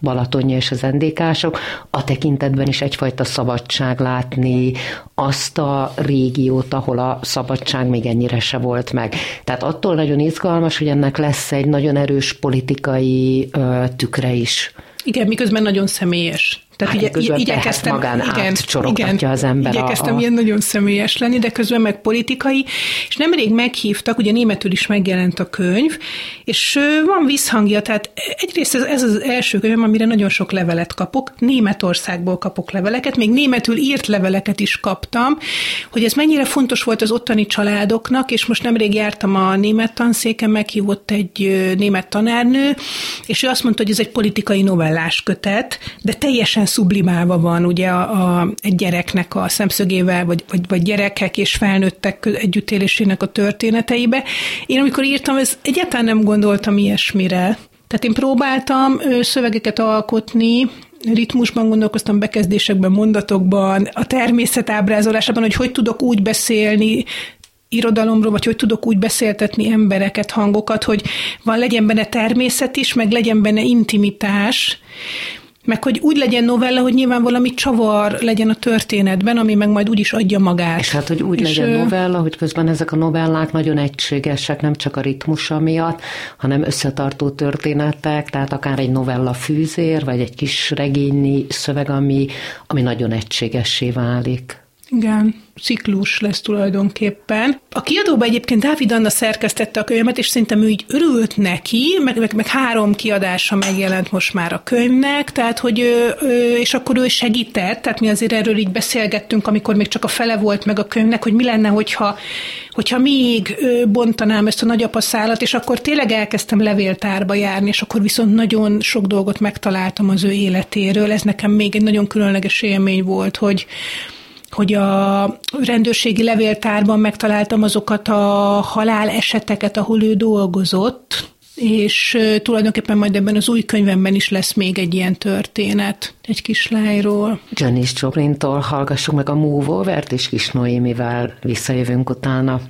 Balatonja 0.01 0.57
és 0.57 0.71
az 0.71 0.85
endékások, 0.85 1.59
a 1.91 2.05
tekintetben 2.05 2.67
is 2.67 2.81
egyfajta 2.81 3.25
szabadság 3.25 4.01
látni 4.01 4.73
azt 5.15 5.59
a 5.59 5.93
régiót, 5.97 6.75
ahol 6.75 6.99
a 6.99 7.19
szabadság 7.23 7.87
még 7.87 8.07
ennyire 8.07 8.41
se 8.41 8.59
volt 8.59 8.93
meg. 8.93 9.15
Tehát 9.45 9.63
attól 9.63 9.95
nagyon 9.95 10.19
izgalmas, 10.19 10.79
hogy 10.79 10.89
ennek 10.89 11.17
lesz 11.17 11.53
egy 11.53 11.67
nagyon 11.67 11.97
erős 11.97 12.33
politikai 12.33 13.51
tükre 13.97 14.33
is. 14.33 14.75
Igen, 15.05 15.27
miközben 15.27 15.63
nagyon 15.63 15.87
személyes. 15.87 16.66
Tehát 16.77 16.95
hát 16.95 17.17
igye, 17.17 17.37
igyekeztem, 17.37 17.95
magán 17.95 18.19
igen, 18.19 18.57
igen, 18.87 19.31
az 19.31 19.45
ember. 19.45 19.75
Igyekeztem 19.75 20.15
a, 20.15 20.17
a... 20.17 20.21
ilyen 20.21 20.33
nagyon 20.33 20.61
személyes 20.61 21.19
lenni, 21.19 21.39
de 21.39 21.51
közben 21.51 21.81
meg 21.81 22.01
politikai, 22.01 22.65
és 23.09 23.17
nemrég 23.17 23.51
meghívtak, 23.53 24.19
ugye 24.19 24.33
németül 24.33 24.73
is 24.73 24.87
megjelent 24.87 25.39
a 25.39 25.51
könyv, 25.51 25.99
és 26.45 26.79
van 27.07 27.27
visszhangja, 27.27 27.83
tehát 27.83 28.11
egyrészt 28.37 28.75
ez, 28.75 28.83
ez 28.83 29.03
az 29.03 29.21
első 29.21 29.59
könyv, 29.59 29.83
amire 29.83 30.05
nagyon 30.05 30.29
sok 30.29 30.53
levelet 30.53 30.95
kapok, 30.95 31.33
Németországból 31.39 32.39
kapok 32.39 32.71
leveleket, 32.71 33.17
még 33.17 33.31
németül 33.31 33.77
írt 33.77 34.07
leveleket 34.07 34.61
is 34.61 34.81
kaptam, 34.81 35.39
hogy 35.91 36.05
ez 36.05 36.13
mennyire 36.13 36.45
fontos 36.45 36.83
volt 36.83 37.03
az 37.03 37.11
ottani 37.11 37.47
családoknak, 37.47 38.31
és 38.31 38.47
most 38.47 38.63
nemrég 38.63 38.95
jártam 38.95 39.35
a 39.35 39.57
német 39.57 39.95
tanszéken, 39.95 40.51
meghívott 40.51 41.11
egy 41.11 41.75
német 41.79 42.09
tanárnő, 42.09 42.77
és 43.27 43.43
ő 43.43 43.49
azt 43.49 43.63
mondta, 43.63 43.83
hogy 43.83 43.93
ez 43.93 43.99
egy 43.99 44.11
politikai 44.11 44.63
novellás 44.63 45.23
kötet, 45.23 45.79
de 46.03 46.13
teljesen 46.13 46.66
sublimálva 46.67 47.41
van 47.41 47.65
ugye 47.65 47.89
a, 47.89 48.39
a, 48.39 48.49
egy 48.61 48.75
gyereknek 48.75 49.35
a 49.35 49.49
szemszögével, 49.49 50.25
vagy, 50.25 50.45
vagy, 50.51 50.61
vagy 50.69 50.83
gyerekek 50.83 51.39
és 51.39 51.55
felnőttek 51.55 52.27
együttélésének 52.27 53.23
a 53.23 53.27
történeteibe. 53.27 54.25
Én 54.67 54.81
amikor 54.81 55.05
írtam, 55.05 55.37
ez 55.37 55.59
egyáltalán 55.63 56.05
nem 56.05 56.23
gondoltam 56.23 56.79
ilyesmire. 56.79 57.59
Tehát 57.87 58.05
én 58.05 58.13
próbáltam 58.13 59.01
szövegeket 59.21 59.79
alkotni, 59.79 60.71
ritmusban 61.15 61.69
gondolkoztam, 61.69 62.19
bekezdésekben, 62.19 62.91
mondatokban, 62.91 63.89
a 63.93 64.07
természet 64.07 64.71
ábrázolásában, 64.71 65.43
hogy 65.43 65.55
hogy 65.55 65.73
tudok 65.73 66.03
úgy 66.03 66.23
beszélni, 66.23 67.05
irodalomról, 67.69 68.31
vagy 68.31 68.45
hogy 68.45 68.57
tudok 68.57 68.87
úgy 68.87 68.99
beszéltetni 68.99 69.71
embereket, 69.71 70.31
hangokat, 70.31 70.85
hogy 70.85 71.03
van 71.43 71.59
legyen 71.59 71.87
benne 71.87 72.05
természet 72.05 72.77
is, 72.77 72.95
meg 72.95 73.11
legyen 73.11 73.43
benne 73.43 73.63
intimitás, 73.63 74.79
meg 75.67 75.85
hogy 75.85 75.99
úgy 76.03 76.17
legyen 76.17 76.45
novella, 76.45 76.81
hogy 76.81 76.95
nyilván 76.95 77.23
valami 77.23 77.55
csavar 77.55 78.19
legyen 78.21 78.51
a 78.51 78.55
történetben, 78.55 79.37
ami 79.37 79.55
meg 79.55 79.69
majd 79.69 79.89
úgy 79.89 79.99
is 79.99 80.13
adja 80.13 80.39
magát. 80.39 80.79
És 80.79 80.91
hát, 80.91 81.09
hogy 81.09 81.23
úgy 81.23 81.41
és 81.41 81.57
legyen 81.57 81.79
novella, 81.79 82.19
hogy 82.19 82.37
közben 82.37 82.69
ezek 82.69 82.93
a 82.93 82.97
novellák 82.97 83.53
nagyon 83.53 83.79
egységesek, 83.79 84.61
nem 84.61 84.75
csak 84.75 84.97
a 84.97 85.01
ritmusa 85.01 85.59
miatt, 85.59 86.01
hanem 86.37 86.63
összetartó 86.63 87.31
történetek, 87.31 88.31
tehát 88.31 88.53
akár 88.53 88.79
egy 88.79 88.91
novella 88.91 89.33
fűzér, 89.33 90.05
vagy 90.05 90.21
egy 90.21 90.35
kis 90.35 90.71
regényi 90.71 91.47
szöveg, 91.49 91.91
ami, 91.91 92.27
ami 92.67 92.83
nagyon 92.83 93.11
egységessé 93.13 93.91
válik. 93.91 94.65
Igen, 94.97 95.35
ciklus 95.63 96.21
lesz 96.21 96.41
tulajdonképpen. 96.41 97.61
A 97.71 97.83
kiadóban 97.83 98.29
egyébként 98.29 98.63
Dávid 98.63 98.93
Anna 98.93 99.11
szerkesztette 99.11 99.81
a 99.81 99.85
könyvet, 99.85 100.19
és 100.19 100.27
szerintem 100.27 100.63
ő 100.63 100.69
így 100.69 100.85
örült 100.89 101.37
neki, 101.37 101.99
meg, 102.05 102.19
meg, 102.19 102.35
meg 102.35 102.47
három 102.47 102.95
kiadása 102.95 103.57
megjelent 103.57 104.13
most 104.13 104.35
már 104.35 104.53
a 104.53 104.63
könyvnek, 104.65 105.33
tehát 105.33 105.59
hogy 105.59 105.81
ő, 105.81 106.09
és 106.61 106.75
akkor 106.75 106.99
ő 106.99 107.09
segített, 107.09 107.83
tehát 107.83 108.01
mi 108.01 108.09
azért 108.09 108.33
erről 108.33 108.57
így 108.57 108.71
beszélgettünk, 108.71 109.47
amikor 109.47 109.75
még 109.75 109.89
csak 109.89 110.05
a 110.05 110.09
fele 110.09 110.37
volt 110.37 110.65
meg 110.65 110.79
a 110.79 110.87
könyvnek, 110.87 111.23
hogy 111.23 111.33
mi 111.33 111.45
lenne, 111.45 111.69
hogyha, 111.69 112.19
hogyha 112.71 112.99
még 112.99 113.57
bontanám 113.89 114.47
ezt 114.47 114.63
a 114.63 114.67
nagyapa 114.67 115.01
szállat, 115.01 115.43
és 115.43 115.55
akkor 115.55 115.81
tényleg 115.81 116.13
elkezdtem 116.13 116.63
levéltárba 116.63 117.35
járni, 117.35 117.69
és 117.69 117.83
akkor 117.83 118.03
viszont 118.03 118.35
nagyon 118.35 118.81
sok 118.81 119.07
dolgot 119.07 119.41
megtaláltam 119.41 120.09
az 120.09 120.25
ő 120.25 120.31
életéről. 120.31 121.13
Ez 121.13 121.23
nekem 121.23 121.51
még 121.51 121.77
egy 121.77 121.83
nagyon 121.83 122.07
különleges 122.07 122.63
élmény 122.63 123.03
volt, 123.03 123.37
hogy, 123.37 123.67
hogy 124.57 124.75
a 124.75 125.39
rendőrségi 125.63 126.23
levéltárban 126.23 127.01
megtaláltam 127.01 127.63
azokat 127.63 128.09
a 128.09 128.15
halál 128.65 129.09
eseteket, 129.09 129.77
ahol 129.77 130.03
ő 130.03 130.15
dolgozott, 130.15 131.35
és 131.55 132.19
tulajdonképpen 132.43 132.99
majd 132.99 133.17
ebben 133.17 133.37
az 133.37 133.49
új 133.49 133.63
könyvemben 133.65 134.15
is 134.15 134.29
lesz 134.29 134.53
még 134.53 134.79
egy 134.79 134.95
ilyen 134.95 135.15
történet, 135.15 136.15
egy 136.23 136.43
kislányról. 136.43 137.41
Janis 137.51 137.93
Joplintól 138.01 138.59
hallgassuk 138.59 139.15
meg 139.15 139.29
a 139.29 139.35
Move 139.35 139.71
Over-t, 139.71 140.13
és 140.13 140.29
Kis 140.29 140.51
Noémivel 140.51 141.35
visszajövünk 141.43 142.11
utána. 142.11 142.61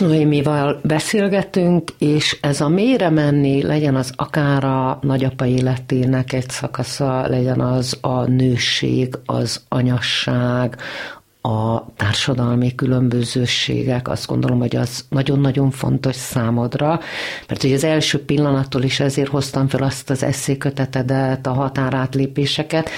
Noémival 0.00 0.80
beszélgetünk, 0.82 1.90
és 1.98 2.38
ez 2.40 2.60
a 2.60 2.68
mélyre 2.68 3.10
menni, 3.10 3.62
legyen 3.62 3.94
az 3.94 4.12
akár 4.16 4.64
a 4.64 4.98
nagyapa 5.02 5.46
életének 5.46 6.32
egy 6.32 6.50
szakasza, 6.50 7.28
legyen 7.28 7.60
az 7.60 7.98
a 8.00 8.24
nőség, 8.24 9.14
az 9.24 9.60
anyasság, 9.68 10.76
a 11.48 11.86
társadalmi 11.96 12.74
különbözőségek, 12.74 14.08
azt 14.08 14.26
gondolom, 14.26 14.58
hogy 14.58 14.76
az 14.76 15.04
nagyon-nagyon 15.08 15.70
fontos 15.70 16.16
számodra, 16.16 17.00
mert 17.48 17.64
ugye 17.64 17.74
az 17.74 17.84
első 17.84 18.24
pillanattól 18.24 18.82
is 18.82 19.00
ezért 19.00 19.28
hoztam 19.28 19.68
fel 19.68 19.82
azt 19.82 20.10
az 20.10 20.22
eszékötetedet, 20.22 21.46
a 21.46 21.52
határátlépéseket. 21.52 22.90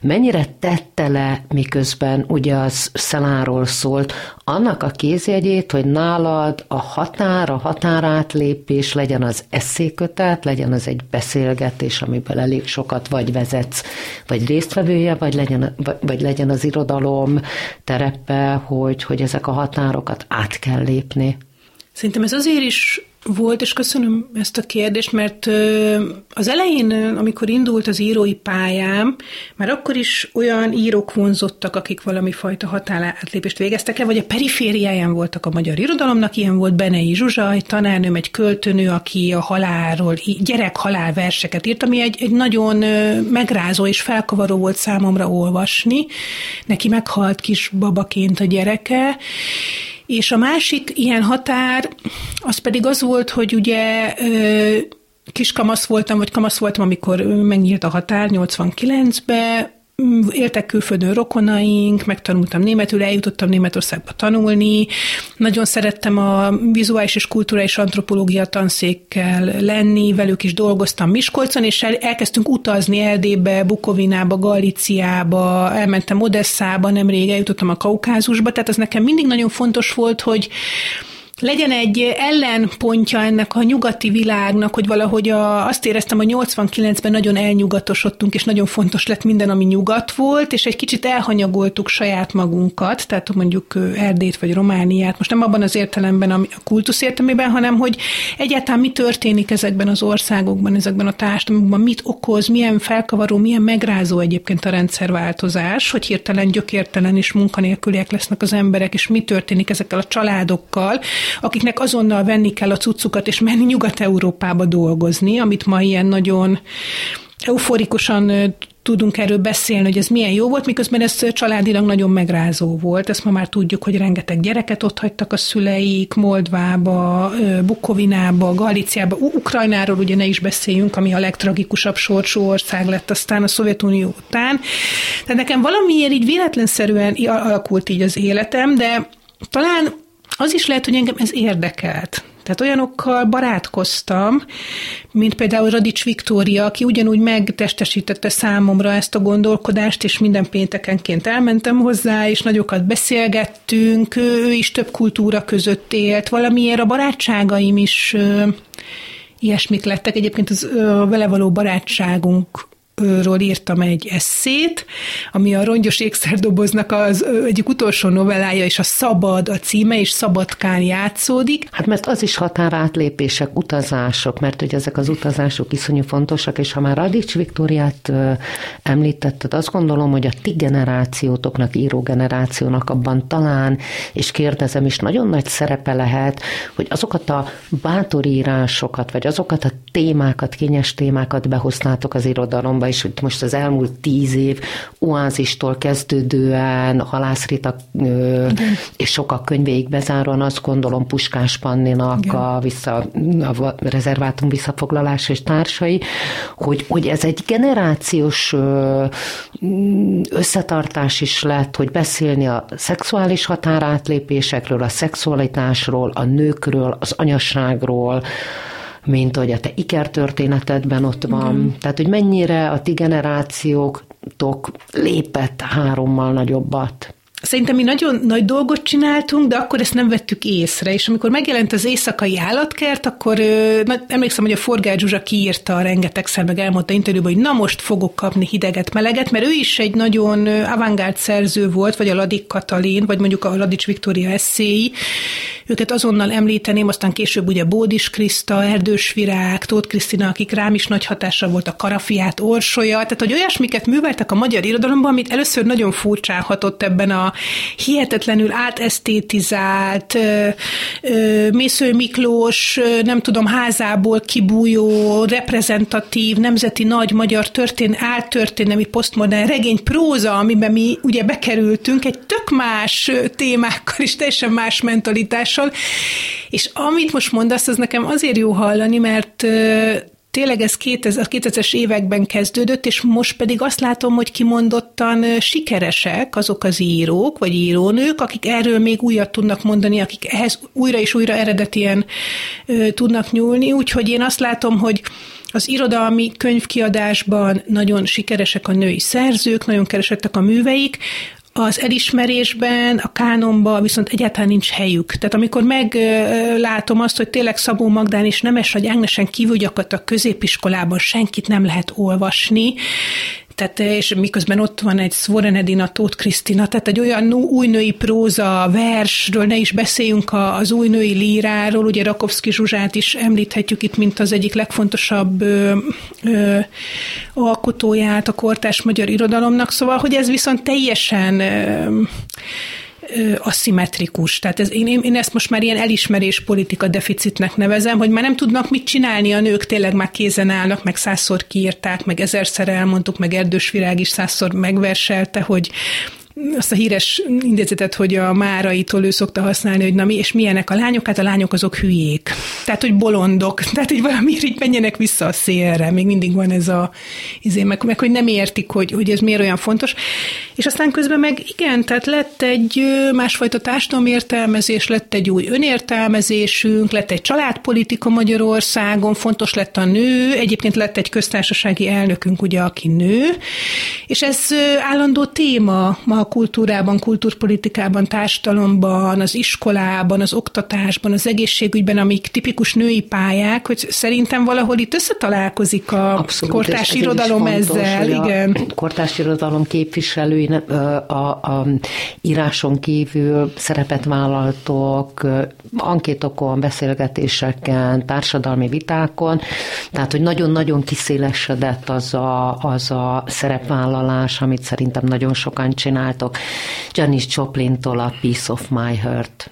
Mennyire 0.00 0.44
tette 0.58 1.08
le, 1.08 1.44
miközben 1.48 2.24
ugye 2.28 2.54
az 2.54 2.90
szeláról 2.94 3.66
szólt, 3.66 4.12
annak 4.44 4.82
a 4.82 4.88
kézjegyét, 4.88 5.72
hogy 5.72 5.84
nálad 5.84 6.64
a 6.68 6.78
határ, 6.78 7.50
a 7.50 7.56
határátlépés 7.56 8.92
legyen 8.94 9.22
az 9.22 9.44
eszékötet, 9.50 10.44
legyen 10.44 10.72
az 10.72 10.88
egy 10.88 11.00
beszélgetés, 11.10 12.02
amiből 12.02 12.38
elég 12.38 12.66
sokat 12.66 13.08
vagy 13.08 13.32
vezetsz, 13.32 13.82
vagy 14.26 14.46
résztvevője, 14.46 15.14
vagy 15.14 15.34
legyen, 15.34 15.74
vagy 16.00 16.20
legyen 16.20 16.50
az 16.50 16.64
irodalom 16.64 17.40
terepe, 17.98 18.54
hogy, 18.54 19.02
hogy 19.02 19.22
ezek 19.22 19.46
a 19.46 19.52
határokat 19.52 20.24
át 20.28 20.58
kell 20.58 20.82
lépni. 20.82 21.36
Szerintem 21.92 22.22
ez 22.22 22.32
azért 22.32 22.62
is 22.62 23.00
volt, 23.24 23.60
és 23.60 23.72
köszönöm 23.72 24.30
ezt 24.34 24.58
a 24.58 24.62
kérdést, 24.62 25.12
mert 25.12 25.46
az 26.34 26.48
elején, 26.48 26.90
amikor 27.16 27.50
indult 27.50 27.86
az 27.86 28.00
írói 28.00 28.34
pályám, 28.34 29.16
már 29.56 29.68
akkor 29.68 29.96
is 29.96 30.30
olyan 30.34 30.72
írók 30.72 31.14
vonzottak, 31.14 31.76
akik 31.76 32.02
valami 32.02 32.32
fajta 32.32 32.66
határátlépést 32.66 33.58
végeztek 33.58 33.98
el, 33.98 34.06
vagy 34.06 34.18
a 34.18 34.24
perifériáján 34.24 35.12
voltak 35.12 35.46
a 35.46 35.50
magyar 35.50 35.78
irodalomnak, 35.78 36.36
ilyen 36.36 36.56
volt 36.56 36.74
Benei 36.74 37.14
Zsuzsa, 37.14 37.52
egy 37.52 37.64
tanárnőm, 37.64 38.14
egy 38.14 38.30
költőnő, 38.30 38.88
aki 38.88 39.32
a 39.32 39.40
halálról, 39.40 40.14
gyerek 40.38 40.76
halál 40.76 41.12
verseket 41.12 41.66
írt, 41.66 41.82
ami 41.82 42.00
egy, 42.00 42.16
egy 42.20 42.30
nagyon 42.30 42.76
megrázó 43.30 43.86
és 43.86 44.00
felkavaró 44.00 44.56
volt 44.56 44.76
számomra 44.76 45.28
olvasni. 45.28 46.06
Neki 46.66 46.88
meghalt 46.88 47.40
kis 47.40 47.70
babaként 47.78 48.40
a 48.40 48.44
gyereke, 48.44 49.16
és 50.08 50.32
a 50.32 50.36
másik 50.36 50.92
ilyen 50.94 51.22
határ, 51.22 51.88
az 52.36 52.58
pedig 52.58 52.86
az 52.86 53.00
volt, 53.00 53.30
hogy 53.30 53.54
ugye 53.54 54.14
kis 55.32 55.52
kamasz 55.52 55.86
voltam, 55.86 56.18
vagy 56.18 56.30
kamasz 56.30 56.58
voltam, 56.58 56.84
amikor 56.84 57.22
megnyílt 57.22 57.84
a 57.84 57.88
határ 57.88 58.28
89-be, 58.32 59.72
éltek 60.30 60.66
külföldön 60.66 61.12
rokonaink, 61.12 62.04
megtanultam 62.04 62.60
németül, 62.60 63.02
eljutottam 63.02 63.48
Németországba 63.48 64.12
tanulni, 64.12 64.86
nagyon 65.36 65.64
szerettem 65.64 66.18
a 66.18 66.50
vizuális 66.72 67.14
és 67.14 67.26
kulturális 67.26 67.78
antropológia 67.78 68.44
tanszékkel 68.44 69.60
lenni, 69.60 70.12
velük 70.12 70.42
is 70.42 70.54
dolgoztam 70.54 71.10
Miskolcon, 71.10 71.64
és 71.64 71.82
el, 71.82 71.94
elkezdtünk 71.94 72.48
utazni 72.48 72.98
Erdélybe, 72.98 73.64
Bukovinába, 73.64 74.38
Galíciába, 74.38 75.72
elmentem 75.74 76.20
Odesszába, 76.20 76.90
nemrég 76.90 77.30
eljutottam 77.30 77.68
a 77.68 77.76
Kaukázusba, 77.76 78.52
tehát 78.52 78.68
az 78.68 78.76
nekem 78.76 79.02
mindig 79.02 79.26
nagyon 79.26 79.48
fontos 79.48 79.94
volt, 79.94 80.20
hogy 80.20 80.48
legyen 81.40 81.70
egy 81.70 82.14
ellenpontja 82.16 83.20
ennek 83.20 83.54
a 83.54 83.62
nyugati 83.62 84.10
világnak, 84.10 84.74
hogy 84.74 84.86
valahogy 84.86 85.28
a, 85.28 85.66
azt 85.66 85.86
éreztem, 85.86 86.16
hogy 86.16 86.34
89-ben 86.38 87.12
nagyon 87.12 87.36
elnyugatosodtunk, 87.36 88.34
és 88.34 88.44
nagyon 88.44 88.66
fontos 88.66 89.06
lett 89.06 89.24
minden, 89.24 89.50
ami 89.50 89.64
nyugat 89.64 90.12
volt, 90.12 90.52
és 90.52 90.66
egy 90.66 90.76
kicsit 90.76 91.04
elhanyagoltuk 91.04 91.88
saját 91.88 92.32
magunkat, 92.32 93.06
tehát 93.06 93.34
mondjuk 93.34 93.74
Erdét 93.96 94.38
vagy 94.38 94.54
Romániát, 94.54 95.18
most 95.18 95.30
nem 95.30 95.42
abban 95.42 95.62
az 95.62 95.74
értelemben, 95.74 96.30
a 96.30 96.40
kultusz 96.64 97.02
értelmében, 97.02 97.50
hanem 97.50 97.78
hogy 97.78 97.96
egyáltalán 98.38 98.80
mi 98.80 98.92
történik 98.92 99.50
ezekben 99.50 99.88
az 99.88 100.02
országokban, 100.02 100.74
ezekben 100.74 101.06
a 101.06 101.12
társadalmakban, 101.12 101.80
mit 101.80 102.00
okoz, 102.04 102.46
milyen 102.46 102.78
felkavaró, 102.78 103.36
milyen 103.36 103.62
megrázó 103.62 104.18
egyébként 104.18 104.64
a 104.64 104.70
rendszerváltozás, 104.70 105.90
hogy 105.90 106.06
hirtelen 106.06 106.50
gyökértelen 106.50 107.16
és 107.16 107.32
munkanélküliek 107.32 108.12
lesznek 108.12 108.42
az 108.42 108.52
emberek, 108.52 108.94
és 108.94 109.06
mi 109.06 109.22
történik 109.22 109.70
ezekkel 109.70 109.98
a 109.98 110.04
családokkal, 110.04 111.00
akiknek 111.40 111.80
azonnal 111.80 112.24
venni 112.24 112.52
kell 112.52 112.70
a 112.70 112.76
cuccukat, 112.76 113.26
és 113.26 113.40
menni 113.40 113.64
Nyugat-Európába 113.64 114.64
dolgozni, 114.64 115.38
amit 115.38 115.66
ma 115.66 115.82
ilyen 115.82 116.06
nagyon 116.06 116.58
euforikusan 117.46 118.54
tudunk 118.82 119.18
erről 119.18 119.38
beszélni, 119.38 119.84
hogy 119.84 119.98
ez 119.98 120.06
milyen 120.06 120.30
jó 120.30 120.48
volt, 120.48 120.66
miközben 120.66 121.00
ez 121.00 121.32
családilag 121.32 121.84
nagyon 121.84 122.10
megrázó 122.10 122.76
volt. 122.76 123.08
Ezt 123.08 123.24
ma 123.24 123.30
már 123.30 123.48
tudjuk, 123.48 123.84
hogy 123.84 123.96
rengeteg 123.96 124.40
gyereket 124.40 124.82
ott 124.82 124.98
hagytak 124.98 125.32
a 125.32 125.36
szüleik, 125.36 126.14
Moldvába, 126.14 127.30
Bukovinába, 127.62 128.54
Galíciába, 128.54 129.16
Ukrajnáról 129.16 129.98
ugye 129.98 130.16
ne 130.16 130.24
is 130.24 130.40
beszéljünk, 130.40 130.96
ami 130.96 131.14
a 131.14 131.18
legtragikusabb 131.18 131.96
sorsú 131.96 132.40
ország 132.40 132.86
lett 132.86 133.10
aztán 133.10 133.42
a 133.42 133.48
Szovjetunió 133.48 134.14
után. 134.26 134.60
Tehát 135.26 135.42
nekem 135.42 135.60
valamiért 135.60 136.12
így 136.12 136.24
véletlenszerűen 136.24 137.14
alakult 137.26 137.88
így 137.88 138.02
az 138.02 138.16
életem, 138.16 138.74
de 138.74 139.08
talán 139.50 140.06
az 140.36 140.54
is 140.54 140.66
lehet, 140.66 140.84
hogy 140.84 140.94
engem 140.94 141.14
ez 141.18 141.34
érdekelt. 141.34 142.22
Tehát 142.42 142.60
olyanokkal 142.60 143.24
barátkoztam, 143.24 144.42
mint 145.12 145.34
például 145.34 145.70
Radics 145.70 146.04
Viktória, 146.04 146.64
aki 146.64 146.84
ugyanúgy 146.84 147.18
megtestesítette 147.18 148.28
számomra 148.28 148.92
ezt 148.92 149.14
a 149.14 149.20
gondolkodást, 149.20 150.04
és 150.04 150.18
minden 150.18 150.48
péntekenként 150.50 151.26
elmentem 151.26 151.78
hozzá, 151.78 152.28
és 152.28 152.40
nagyokat 152.40 152.84
beszélgettünk, 152.84 154.16
ő 154.16 154.52
is 154.52 154.70
több 154.70 154.90
kultúra 154.90 155.44
között 155.44 155.92
élt, 155.92 156.28
valamiért 156.28 156.80
a 156.80 156.84
barátságaim 156.84 157.76
is 157.76 158.16
ilyesmik 159.38 159.84
lettek. 159.84 160.16
Egyébként 160.16 160.50
az 160.50 160.64
a 160.64 161.06
vele 161.06 161.26
való 161.26 161.50
barátságunk 161.50 162.68
ról 163.22 163.40
írtam 163.40 163.80
egy 163.80 164.06
eszét, 164.10 164.86
ami 165.32 165.54
a 165.54 165.64
Rongyos 165.64 166.00
ékszerdoboznak 166.00 166.92
az 166.92 167.24
egyik 167.46 167.68
utolsó 167.68 168.08
novellája, 168.08 168.64
és 168.64 168.78
a 168.78 168.82
Szabad 168.82 169.48
a 169.48 169.58
címe, 169.58 170.00
és 170.00 170.10
Szabadkán 170.10 170.80
játszódik. 170.80 171.68
Hát 171.70 171.86
mert 171.86 172.06
az 172.06 172.22
is 172.22 172.36
határátlépések, 172.36 173.58
utazások, 173.58 174.40
mert 174.40 174.60
hogy 174.60 174.74
ezek 174.74 174.96
az 174.96 175.08
utazások 175.08 175.72
iszonyú 175.72 176.02
fontosak, 176.02 176.58
és 176.58 176.72
ha 176.72 176.80
már 176.80 176.96
Radics 176.96 177.34
Viktóriát 177.34 178.12
említetted, 178.82 179.54
azt 179.54 179.70
gondolom, 179.70 180.10
hogy 180.10 180.26
a 180.26 180.30
ti 180.42 180.50
generációtoknak, 180.50 181.76
író 181.76 182.00
generációnak 182.00 182.90
abban 182.90 183.28
talán, 183.28 183.78
és 184.12 184.30
kérdezem 184.30 184.86
is, 184.86 184.98
nagyon 184.98 185.28
nagy 185.28 185.46
szerepe 185.46 185.94
lehet, 185.94 186.42
hogy 186.74 186.86
azokat 186.90 187.30
a 187.30 187.46
bátorírásokat, 187.82 189.10
vagy 189.12 189.26
azokat 189.26 189.64
a 189.64 189.70
témákat, 189.92 190.54
kényes 190.54 190.94
témákat 190.94 191.48
behoznátok 191.48 192.14
az 192.14 192.24
irodalomba, 192.24 192.87
és 192.88 193.02
hogy 193.02 193.12
most 193.22 193.42
az 193.42 193.54
elmúlt 193.54 193.92
tíz 193.92 194.34
év 194.34 194.60
oázistól 194.98 195.76
kezdődően 195.78 197.00
halászrita 197.00 197.76
és 198.96 199.10
sokak 199.10 199.44
könyvéig 199.44 199.88
bezáróan 199.88 200.40
azt 200.40 200.62
gondolom 200.62 201.06
Puskás 201.06 201.58
Panninak 201.58 202.24
Igen. 202.24 202.36
a, 202.36 202.58
vissza, 202.58 202.94
a 203.40 203.74
rezervátum 203.76 204.48
visszafoglalása 204.48 205.32
és 205.32 205.42
társai, 205.42 206.00
hogy, 206.56 206.84
hogy 206.88 207.06
ez 207.06 207.24
egy 207.24 207.42
generációs 207.46 208.54
összetartás 210.30 211.20
is 211.20 211.42
lett, 211.42 211.76
hogy 211.76 211.90
beszélni 211.90 212.46
a 212.46 212.64
szexuális 212.76 213.44
határátlépésekről, 213.44 214.82
a 214.82 214.88
szexualitásról, 214.88 216.10
a 216.14 216.24
nőkről, 216.24 216.96
az 217.00 217.14
anyasságról, 217.16 218.22
mint 219.08 219.36
hogy 219.36 219.50
a 219.50 219.60
te 219.60 219.70
ikertörténetedben 219.74 221.04
ott 221.04 221.24
van. 221.24 221.54
Igen. 221.54 221.76
Tehát, 221.80 221.96
hogy 221.96 222.08
mennyire 222.08 222.70
a 222.70 222.82
ti 222.82 222.92
generációktok 222.92 224.70
lépett 224.92 225.60
hárommal 225.60 226.32
nagyobbat. 226.32 227.14
Szerintem 227.42 227.76
mi 227.76 227.82
nagyon 227.82 228.20
nagy 228.24 228.44
dolgot 228.44 228.82
csináltunk, 228.82 229.48
de 229.48 229.56
akkor 229.56 229.80
ezt 229.80 229.94
nem 229.94 230.08
vettük 230.08 230.44
észre, 230.44 230.92
és 230.92 231.08
amikor 231.08 231.30
megjelent 231.30 231.72
az 231.72 231.84
éjszakai 231.84 232.38
állatkert, 232.38 233.06
akkor 233.06 233.38
ö, 233.38 233.80
emlékszem, 234.06 234.44
hogy 234.44 234.52
a 234.52 234.56
Forgács 234.56 235.00
Zsuzsa 235.00 235.22
kiírta 235.22 235.80
rengetegszer, 235.80 236.44
meg 236.44 236.58
elmondta 236.58 236.92
interjúban, 236.92 237.32
hogy 237.32 237.42
na 237.42 237.52
most 237.52 237.80
fogok 237.80 238.14
kapni 238.14 238.46
hideget, 238.46 238.94
meleget, 238.94 239.30
mert 239.30 239.46
ő 239.46 239.50
is 239.50 239.78
egy 239.78 239.94
nagyon 239.94 240.46
avantgárd 240.46 241.16
szerző 241.16 241.70
volt, 241.70 241.96
vagy 241.96 242.08
a 242.08 242.14
Ladik 242.14 242.46
Katalin, 242.46 243.06
vagy 243.06 243.18
mondjuk 243.18 243.44
a 243.44 243.56
Ladics 243.56 243.86
Viktória 243.86 244.30
eszéi, 244.30 244.92
őket 245.66 245.90
azonnal 245.90 246.32
említeném, 246.32 246.88
aztán 246.88 247.12
később 247.12 247.48
ugye 247.48 247.64
Bódis 247.64 248.10
Kriszta, 248.10 248.64
Erdős 248.64 249.12
Virág, 249.12 249.64
Tóth 249.64 249.88
Krisztina, 249.88 250.28
akik 250.28 250.52
rám 250.52 250.74
is 250.74 250.86
nagy 250.86 251.04
hatása 251.04 251.48
volt 251.48 251.68
a 251.68 251.76
Karafiát, 251.76 252.40
Orsolya, 252.40 252.96
tehát 252.96 253.18
hogy 253.18 253.32
olyasmiket 253.32 253.86
műveltek 253.86 254.32
a 254.32 254.34
magyar 254.34 254.64
irodalomban, 254.64 255.10
amit 255.10 255.32
először 255.32 255.64
nagyon 255.64 255.92
furcsálhatott 255.92 256.82
ebben 256.82 257.10
a 257.28 257.34
hihetetlenül 257.76 258.52
átesztétizált 258.52 260.18
Mésző 261.52 261.92
Miklós, 261.92 262.80
nem 263.04 263.20
tudom, 263.20 263.46
házából 263.46 264.20
kibújó, 264.20 265.24
reprezentatív, 265.24 266.36
nemzeti 266.36 266.84
nagy 266.84 267.12
magyar 267.12 267.50
történ, 267.50 267.96
áltörténelmi 267.98 268.84
posztmodern 268.84 269.46
regény 269.46 269.82
próza, 269.82 270.38
amiben 270.38 270.72
mi 270.72 270.98
ugye 271.02 271.22
bekerültünk 271.22 272.04
egy 272.04 272.18
tök 272.18 272.50
más 272.50 273.10
témákkal 273.36 273.96
és 273.98 274.16
teljesen 274.16 274.50
más 274.50 274.80
mentalitással, 274.80 275.72
és 276.50 276.70
amit 276.72 277.12
most 277.12 277.32
mondasz, 277.32 277.68
az 277.68 277.76
nekem 277.76 278.06
azért 278.06 278.36
jó 278.36 278.52
hallani, 278.52 278.98
mert 278.98 279.46
tényleg 280.30 280.60
ez 280.60 280.76
2000, 280.76 281.24
a 281.24 281.28
2000-es 281.28 281.74
években 281.74 282.26
kezdődött, 282.26 282.86
és 282.86 283.00
most 283.00 283.36
pedig 283.36 283.62
azt 283.62 283.80
látom, 283.80 284.14
hogy 284.14 284.32
kimondottan 284.32 285.40
sikeresek 285.40 286.36
azok 286.36 286.64
az 286.64 286.80
írók, 286.80 287.38
vagy 287.38 287.54
írónők, 287.54 288.20
akik 288.20 288.46
erről 288.46 288.78
még 288.78 289.02
újat 289.02 289.32
tudnak 289.32 289.62
mondani, 289.62 290.00
akik 290.00 290.32
ehhez 290.32 290.58
újra 290.72 290.98
és 290.98 291.14
újra 291.14 291.32
eredetien 291.32 292.04
tudnak 292.94 293.32
nyúlni, 293.32 293.72
úgyhogy 293.72 294.08
én 294.08 294.22
azt 294.22 294.40
látom, 294.40 294.78
hogy 294.78 295.02
az 295.50 295.68
irodalmi 295.68 296.32
könyvkiadásban 296.36 297.62
nagyon 297.66 298.06
sikeresek 298.06 298.68
a 298.68 298.72
női 298.72 299.00
szerzők, 299.00 299.66
nagyon 299.66 299.84
keresettek 299.84 300.36
a 300.36 300.40
műveik, 300.40 300.98
az 301.58 301.80
elismerésben, 301.80 302.98
a 302.98 303.12
kánonban 303.12 303.82
viszont 303.82 304.08
egyáltalán 304.08 304.48
nincs 304.48 304.70
helyük. 304.70 305.12
Tehát 305.12 305.34
amikor 305.34 305.62
meglátom 305.62 307.00
azt, 307.00 307.16
hogy 307.16 307.28
tényleg 307.28 307.56
Szabó 307.56 307.88
Magdán 307.88 308.24
és 308.24 308.40
Nemes 308.42 308.72
vagy 308.72 308.86
Ágnesen 308.86 309.26
kívül 309.26 309.56
gyakorlatilag 309.56 310.04
középiskolában 310.04 310.98
senkit 310.98 311.48
nem 311.48 311.64
lehet 311.64 311.92
olvasni, 311.94 312.74
tehát, 313.58 313.78
és 313.78 314.14
miközben 314.14 314.60
ott 314.60 314.80
van 314.80 314.98
egy 314.98 315.12
Svoren 315.12 315.54
Edina, 315.54 315.88
Tóth 315.88 316.16
Krisztina, 316.16 316.68
tehát 316.68 316.88
egy 316.88 317.00
olyan 317.00 317.32
új 317.32 317.66
női 317.66 317.90
próza, 317.90 318.68
versről, 318.72 319.44
ne 319.44 319.56
is 319.56 319.72
beszéljünk 319.72 320.32
az 320.32 320.72
új 320.72 320.88
női 320.88 321.12
líráról, 321.12 321.84
ugye 321.84 322.02
Rakovszki 322.02 322.52
Zsuzsát 322.52 322.94
is 322.94 323.14
említhetjük 323.14 323.82
itt, 323.82 323.96
mint 323.96 324.18
az 324.18 324.32
egyik 324.32 324.54
legfontosabb 324.54 325.40
ö, 325.40 325.76
ö, 326.22 326.58
alkotóját 327.34 328.28
a 328.28 328.32
kortás 328.32 328.82
magyar 328.82 329.08
irodalomnak, 329.08 329.70
szóval, 329.70 329.98
hogy 329.98 330.14
ez 330.14 330.28
viszont 330.28 330.62
teljesen 330.62 331.40
ö, 331.40 332.02
aszimmetrikus. 333.38 334.38
Tehát 334.38 334.60
ez, 334.60 334.72
én, 334.72 334.86
én 334.86 335.16
ezt 335.16 335.32
most 335.32 335.50
már 335.50 335.62
ilyen 335.62 335.76
elismerés 335.76 336.40
politika 336.40 336.88
deficitnek 336.88 337.56
nevezem, 337.56 337.98
hogy 337.98 338.10
már 338.10 338.22
nem 338.22 338.36
tudnak 338.36 338.70
mit 338.70 338.84
csinálni 338.84 339.32
a 339.32 339.40
nők, 339.40 339.66
tényleg 339.66 339.94
már 339.94 340.10
kézen 340.10 340.50
állnak, 340.50 340.84
meg 340.84 340.96
százszor 340.96 341.46
kiírták, 341.46 342.04
meg 342.04 342.20
ezerszer 342.20 342.68
elmondtuk, 342.68 343.18
meg 343.18 343.34
Erdős 343.34 343.70
Virág 343.70 344.00
is 344.00 344.08
százszor 344.08 344.52
megverselte, 344.52 345.40
hogy 345.40 345.70
azt 346.56 346.72
a 346.72 346.74
híres 346.74 347.22
idézetet, 347.40 347.94
hogy 347.94 348.14
a 348.14 348.32
Máraitól 348.32 349.04
ő 349.04 349.10
szokta 349.10 349.42
használni, 349.42 349.82
hogy 349.82 349.94
na 349.94 350.04
mi, 350.04 350.14
és 350.14 350.32
milyenek 350.32 350.70
a 350.70 350.74
lányok, 350.74 351.06
hát 351.06 351.18
a 351.18 351.22
lányok 351.22 351.52
azok 351.52 351.76
hülyék. 351.76 352.30
Tehát, 352.64 352.80
hogy 352.80 352.94
bolondok. 352.94 353.60
Tehát, 353.74 353.90
hogy 353.90 354.02
valami 354.02 354.32
így 354.32 354.58
menjenek 354.58 354.96
vissza 354.96 355.26
a 355.26 355.32
szélre. 355.32 355.90
Még 355.90 356.06
mindig 356.06 356.34
van 356.34 356.50
ez 356.50 356.68
a 356.68 356.90
izé, 357.42 357.62
meg, 357.62 357.82
meg 357.84 357.98
hogy 357.98 358.10
nem 358.10 358.26
értik, 358.26 358.70
hogy, 358.70 358.90
hogy 358.90 359.10
ez 359.10 359.20
miért 359.20 359.40
olyan 359.40 359.56
fontos. 359.56 359.94
És 360.54 360.66
aztán 360.66 360.90
közben 360.90 361.18
meg 361.18 361.42
igen, 361.46 361.84
tehát 361.84 362.06
lett 362.06 362.42
egy 362.42 362.82
másfajta 363.12 363.60
értelmezés, 364.04 364.86
lett 364.86 365.14
egy 365.14 365.30
új 365.30 365.48
önértelmezésünk, 365.48 366.90
lett 366.90 367.10
egy 367.10 367.20
családpolitika 367.20 368.08
Magyarországon, 368.08 369.14
fontos 369.14 369.54
lett 369.54 369.76
a 369.76 369.84
nő, 369.84 370.32
egyébként 370.32 370.76
lett 370.76 370.96
egy 370.96 371.08
köztársasági 371.08 371.88
elnökünk, 371.88 372.42
ugye, 372.42 372.60
aki 372.60 372.88
nő, 372.88 373.36
és 374.06 374.22
ez 374.22 374.38
állandó 374.90 375.24
téma 375.24 375.98
ma 376.04 376.18
a 376.20 376.27
kultúrában, 376.28 376.98
kultúrpolitikában, 376.98 378.04
társadalomban, 378.04 379.20
az 379.20 379.34
iskolában, 379.34 380.20
az 380.20 380.32
oktatásban, 380.32 381.12
az 381.12 381.26
egészségügyben, 381.26 381.98
amik 381.98 382.26
tipikus 382.26 382.74
női 382.74 383.02
pályák, 383.02 383.66
hogy 383.66 383.86
szerintem 383.90 384.44
valahol 384.44 384.78
itt 384.78 384.94
összetalálkozik 384.94 385.92
a 385.92 386.18
Abszolút, 386.18 386.54
kortárs 386.54 386.92
irodalom 386.92 387.46
ezzel. 387.46 388.08
Igen. 388.08 388.56
A 388.68 388.74
kortárs 388.74 389.18
irodalom 389.18 389.64
képviselői 389.64 390.46
a, 391.06 391.12
a 391.12 391.66
íráson 392.20 392.80
kívül 392.80 393.52
szerepet 393.56 394.04
vállaltok, 394.04 395.20
ankétokon, 395.76 396.60
beszélgetéseken, 396.60 398.06
társadalmi 398.06 398.68
vitákon, 398.68 399.40
tehát 399.92 400.12
hogy 400.12 400.20
nagyon-nagyon 400.20 400.82
kiszélesedett 400.82 401.88
az 401.88 402.14
a, 402.14 402.56
az 402.56 402.90
a 402.90 403.24
szerepvállalás, 403.26 404.40
amit 404.40 404.62
szerintem 404.62 405.02
nagyon 405.06 405.34
sokan 405.34 405.74
csináltok. 406.18 406.36
Janis 406.92 407.26
Joplin-tól 407.36 407.98
a 407.98 408.12
Piece 408.20 408.52
of 408.52 408.68
My 408.68 408.96
Heart. 408.96 409.50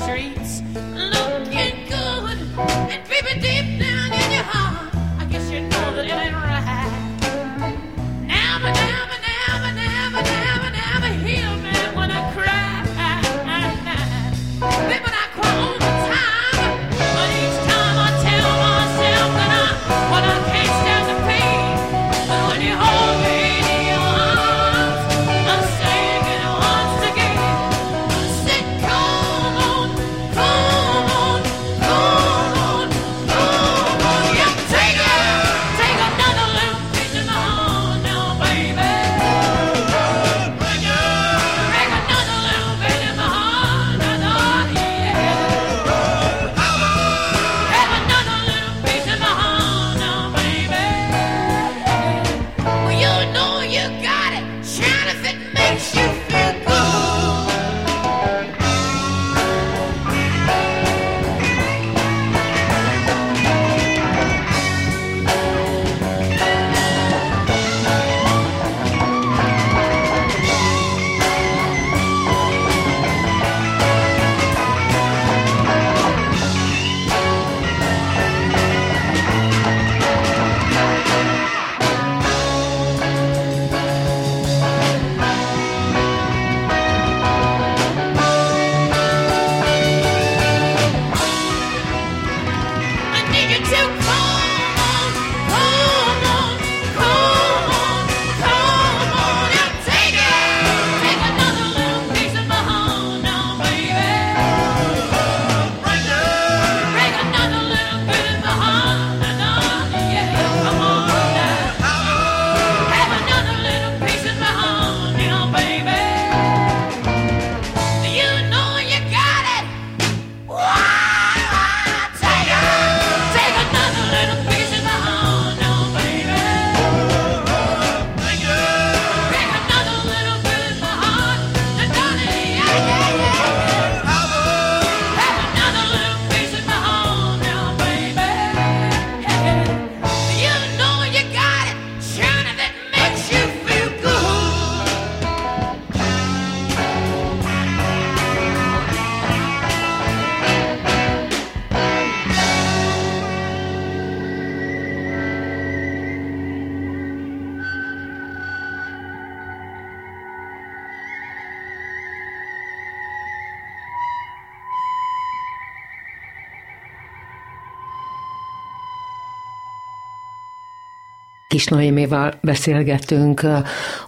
streets 0.00 0.62
looking 0.74 1.86
good. 1.88 2.38
And 2.92 3.02
baby, 3.08 3.40
deep 3.40 3.80
down 3.80 4.12
in 4.12 4.32
your 4.32 4.42
heart, 4.44 4.94
I 5.18 5.24
guess 5.30 5.50
you 5.50 5.60
know 5.60 5.94
that 5.94 6.06
it 6.06 6.10
ain't 6.10 6.34
right. 6.34 6.39
Kis 171.60 171.68
Noémével 171.68 172.38
beszélgetünk. 172.42 173.42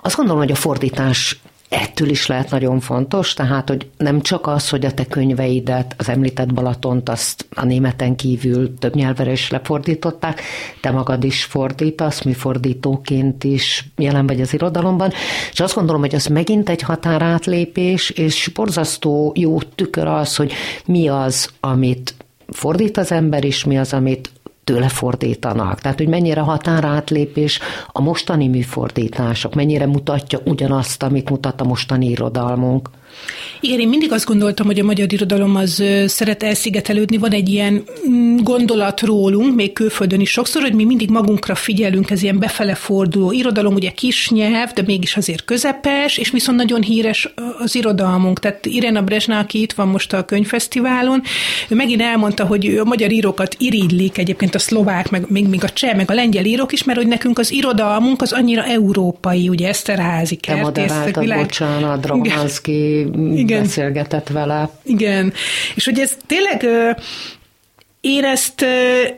Azt 0.02 0.16
gondolom, 0.16 0.40
hogy 0.40 0.50
a 0.50 0.54
fordítás 0.54 1.40
ettől 1.68 2.08
is 2.08 2.26
lehet 2.26 2.50
nagyon 2.50 2.80
fontos, 2.80 3.34
tehát, 3.34 3.68
hogy 3.68 3.86
nem 3.96 4.20
csak 4.20 4.46
az, 4.46 4.68
hogy 4.68 4.84
a 4.84 4.92
te 4.92 5.06
könyveidet, 5.06 5.94
az 5.98 6.08
említett 6.08 6.54
Balatont, 6.54 7.08
azt 7.08 7.46
a 7.54 7.64
németen 7.64 8.16
kívül 8.16 8.78
több 8.78 8.94
nyelvre 8.94 9.32
is 9.32 9.50
lefordították, 9.50 10.40
te 10.80 10.90
magad 10.90 11.24
is 11.24 11.44
fordítasz, 11.44 12.22
mi 12.22 12.32
fordítóként 12.32 13.44
is 13.44 13.88
jelen 13.96 14.26
vagy 14.26 14.40
az 14.40 14.54
irodalomban, 14.54 15.12
és 15.52 15.60
azt 15.60 15.74
gondolom, 15.74 16.00
hogy 16.00 16.14
az 16.14 16.26
megint 16.26 16.68
egy 16.68 16.82
határátlépés, 16.82 18.10
és 18.10 18.50
borzasztó 18.54 19.32
jó 19.36 19.58
tükör 19.60 20.06
az, 20.06 20.36
hogy 20.36 20.52
mi 20.86 21.08
az, 21.08 21.50
amit 21.60 22.14
fordít 22.48 22.96
az 22.96 23.12
ember, 23.12 23.44
és 23.44 23.64
mi 23.64 23.78
az, 23.78 23.92
amit 23.92 24.30
tőle 24.64 24.88
fordítanak. 24.88 25.80
Tehát, 25.80 25.98
hogy 25.98 26.08
mennyire 26.08 26.40
határátlépés 26.40 27.60
a 27.86 28.00
mostani 28.00 28.48
műfordítások, 28.48 29.54
mennyire 29.54 29.86
mutatja 29.86 30.38
ugyanazt, 30.44 31.02
amit 31.02 31.30
mutat 31.30 31.60
a 31.60 31.64
mostani 31.64 32.06
irodalmunk. 32.06 32.90
Igen, 33.64 33.80
én 33.80 33.88
mindig 33.88 34.12
azt 34.12 34.26
gondoltam, 34.26 34.66
hogy 34.66 34.78
a 34.78 34.84
magyar 34.84 35.12
irodalom 35.12 35.56
az 35.56 35.84
szeret 36.06 36.42
elszigetelődni. 36.42 37.16
Van 37.16 37.32
egy 37.32 37.48
ilyen 37.48 37.82
mm, 38.08 38.36
gondolat 38.36 39.00
rólunk, 39.00 39.54
még 39.54 39.72
külföldön 39.72 40.20
is 40.20 40.30
sokszor, 40.30 40.62
hogy 40.62 40.74
mi 40.74 40.84
mindig 40.84 41.10
magunkra 41.10 41.54
figyelünk, 41.54 42.10
ez 42.10 42.22
ilyen 42.22 42.38
befele 42.38 42.74
forduló 42.74 43.32
irodalom, 43.32 43.74
ugye 43.74 43.90
kis 43.90 44.30
nyelv, 44.30 44.72
de 44.72 44.82
mégis 44.86 45.16
azért 45.16 45.44
közepes, 45.44 46.16
és 46.16 46.30
viszont 46.30 46.58
nagyon 46.58 46.82
híres 46.82 47.32
az 47.58 47.74
irodalmunk. 47.74 48.38
Tehát 48.38 48.66
Irena 48.66 49.02
Brezsna, 49.02 49.38
aki 49.38 49.60
itt 49.60 49.72
van 49.72 49.88
most 49.88 50.12
a 50.12 50.24
könyvfesztiválon, 50.24 51.22
ő 51.68 51.74
megint 51.74 52.02
elmondta, 52.02 52.44
hogy 52.46 52.76
a 52.76 52.84
magyar 52.84 53.12
írókat 53.12 53.56
irigylik, 53.58 54.18
egyébként 54.18 54.54
a 54.54 54.58
szlovák, 54.58 55.10
meg 55.10 55.24
még, 55.28 55.48
még 55.48 55.64
a 55.64 55.68
cseh, 55.68 55.96
meg 55.96 56.10
a 56.10 56.14
lengyel 56.14 56.44
írók 56.44 56.72
is, 56.72 56.84
mert 56.84 56.98
hogy 56.98 57.08
nekünk 57.08 57.38
az 57.38 57.52
irodalmunk 57.52 58.22
az 58.22 58.32
annyira 58.32 58.64
európai, 58.64 59.48
ugye 59.48 59.68
Eszterházi 59.68 60.36
kertész. 60.36 60.92
Te 61.12 61.20
világ... 61.20 61.38
bocsánat, 61.38 62.00
Dromanszki 62.00 63.01
igen. 63.34 63.62
beszélgetett 63.62 64.28
vele. 64.28 64.70
Igen, 64.82 65.32
és 65.74 65.84
hogy 65.84 65.98
ez 65.98 66.16
tényleg 66.26 66.66
én 68.00 68.24
ezt, 68.24 68.62